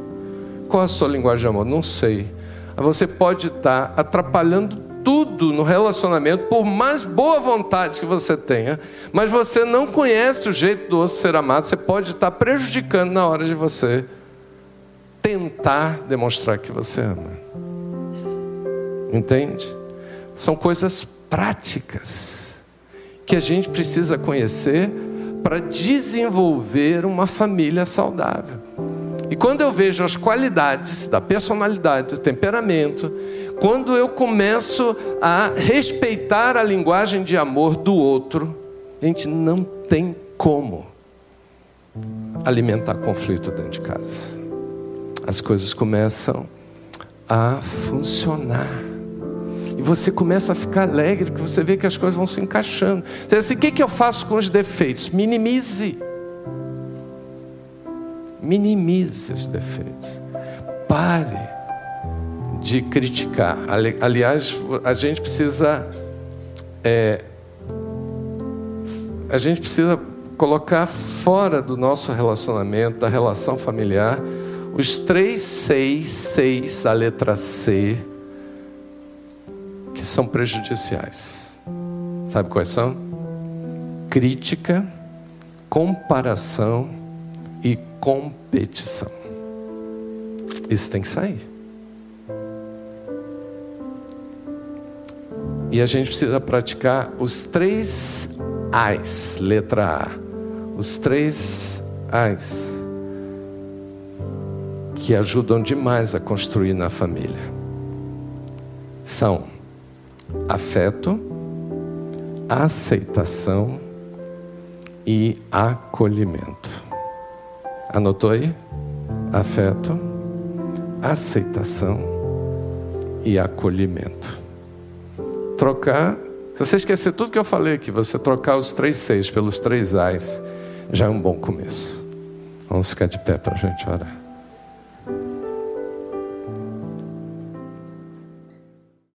Qual 0.68 0.82
a 0.82 0.88
sua 0.88 1.08
linguagem 1.08 1.40
de 1.42 1.46
amor? 1.46 1.64
Não 1.64 1.82
sei. 1.82 2.34
Você 2.76 3.06
pode 3.06 3.48
estar 3.48 3.92
atrapalhando 3.96 4.76
tudo 5.04 5.52
no 5.52 5.62
relacionamento, 5.62 6.46
por 6.46 6.64
mais 6.64 7.04
boa 7.04 7.38
vontade 7.38 8.00
que 8.00 8.06
você 8.06 8.36
tenha, 8.36 8.80
mas 9.12 9.30
você 9.30 9.64
não 9.64 9.86
conhece 9.86 10.48
o 10.48 10.52
jeito 10.52 10.90
do 10.90 10.98
outro 10.98 11.14
ser 11.14 11.36
amado, 11.36 11.64
você 11.64 11.76
pode 11.76 12.10
estar 12.10 12.32
prejudicando 12.32 13.12
na 13.12 13.24
hora 13.24 13.44
de 13.44 13.54
você 13.54 14.04
tentar 15.22 16.00
demonstrar 16.08 16.58
que 16.58 16.72
você 16.72 17.02
ama. 17.02 17.30
Entende? 19.12 19.72
São 20.34 20.56
coisas 20.56 21.04
práticas 21.04 22.60
que 23.24 23.36
a 23.36 23.40
gente 23.40 23.68
precisa 23.68 24.18
conhecer 24.18 24.90
para 25.46 25.60
desenvolver 25.60 27.06
uma 27.06 27.24
família 27.24 27.86
saudável. 27.86 28.56
E 29.30 29.36
quando 29.36 29.60
eu 29.60 29.70
vejo 29.70 30.02
as 30.02 30.16
qualidades 30.16 31.06
da 31.06 31.20
personalidade, 31.20 32.16
do 32.16 32.20
temperamento, 32.20 33.12
quando 33.60 33.96
eu 33.96 34.08
começo 34.08 34.96
a 35.22 35.52
respeitar 35.54 36.56
a 36.56 36.64
linguagem 36.64 37.22
de 37.22 37.36
amor 37.36 37.76
do 37.76 37.94
outro, 37.94 38.58
a 39.00 39.06
gente 39.06 39.28
não 39.28 39.58
tem 39.58 40.16
como 40.36 40.84
alimentar 42.44 42.96
conflito 42.96 43.52
dentro 43.52 43.70
de 43.70 43.80
casa. 43.82 44.26
As 45.24 45.40
coisas 45.40 45.72
começam 45.72 46.44
a 47.28 47.60
funcionar. 47.60 48.85
E 49.76 49.82
você 49.82 50.10
começa 50.10 50.52
a 50.52 50.54
ficar 50.54 50.88
alegre, 50.88 51.30
porque 51.30 51.46
você 51.46 51.62
vê 51.62 51.76
que 51.76 51.86
as 51.86 51.96
coisas 51.96 52.16
vão 52.16 52.26
se 52.26 52.40
encaixando. 52.40 53.04
Você 53.04 53.36
diz 53.36 53.44
assim, 53.44 53.54
o 53.54 53.58
que 53.58 53.82
eu 53.82 53.88
faço 53.88 54.26
com 54.26 54.36
os 54.36 54.48
defeitos? 54.48 55.10
Minimize. 55.10 55.98
Minimize 58.42 59.32
os 59.32 59.46
defeitos. 59.46 60.20
Pare 60.88 61.56
de 62.60 62.80
criticar. 62.82 63.58
Aliás, 64.00 64.56
a 64.82 64.94
gente 64.94 65.20
precisa. 65.20 65.86
É, 66.82 67.22
a 69.28 69.38
gente 69.38 69.60
precisa 69.60 69.98
colocar 70.36 70.86
fora 70.86 71.60
do 71.60 71.76
nosso 71.76 72.12
relacionamento, 72.12 72.98
da 72.98 73.08
relação 73.08 73.56
familiar, 73.56 74.20
os 74.74 74.98
três 74.98 75.40
seis, 75.40 76.08
seis 76.08 76.82
da 76.82 76.92
letra 76.92 77.34
C, 77.34 77.96
que 77.96 78.15
são 80.06 80.26
prejudiciais. 80.26 81.58
Sabe 82.26 82.48
quais 82.48 82.68
são? 82.68 82.96
Crítica, 84.10 84.86
comparação 85.68 86.88
e 87.62 87.76
competição. 88.00 89.10
Isso 90.70 90.90
tem 90.90 91.02
que 91.02 91.08
sair. 91.08 91.40
E 95.70 95.80
a 95.80 95.86
gente 95.86 96.08
precisa 96.08 96.40
praticar 96.40 97.12
os 97.18 97.42
três 97.42 98.38
Ais, 98.72 99.38
letra 99.40 99.86
A. 99.86 100.08
Os 100.76 100.98
três 100.98 101.82
Ais 102.10 102.84
que 104.94 105.14
ajudam 105.14 105.62
demais 105.62 106.14
a 106.14 106.20
construir 106.20 106.72
na 106.72 106.88
família 106.88 107.54
são 109.02 109.55
afeto, 110.48 111.20
aceitação 112.48 113.80
e 115.06 115.38
acolhimento. 115.50 116.70
Anotou 117.90 118.30
aí? 118.30 118.54
Afeto, 119.32 119.98
aceitação 121.02 122.00
e 123.24 123.38
acolhimento. 123.38 124.38
Trocar, 125.56 126.16
se 126.54 126.64
você 126.64 126.76
esquecer 126.76 127.12
tudo 127.12 127.30
que 127.30 127.38
eu 127.38 127.44
falei 127.44 127.74
aqui, 127.74 127.90
você 127.90 128.18
trocar 128.18 128.56
os 128.56 128.72
três 128.72 128.96
seis 128.96 129.30
pelos 129.30 129.58
três 129.58 129.94
ais, 129.94 130.42
já 130.92 131.06
é 131.06 131.08
um 131.08 131.20
bom 131.20 131.34
começo. 131.34 132.04
Vamos 132.68 132.90
ficar 132.90 133.06
de 133.06 133.18
pé 133.18 133.38
para 133.38 133.54
a 133.54 133.56
gente 133.56 133.88
orar. 133.88 134.15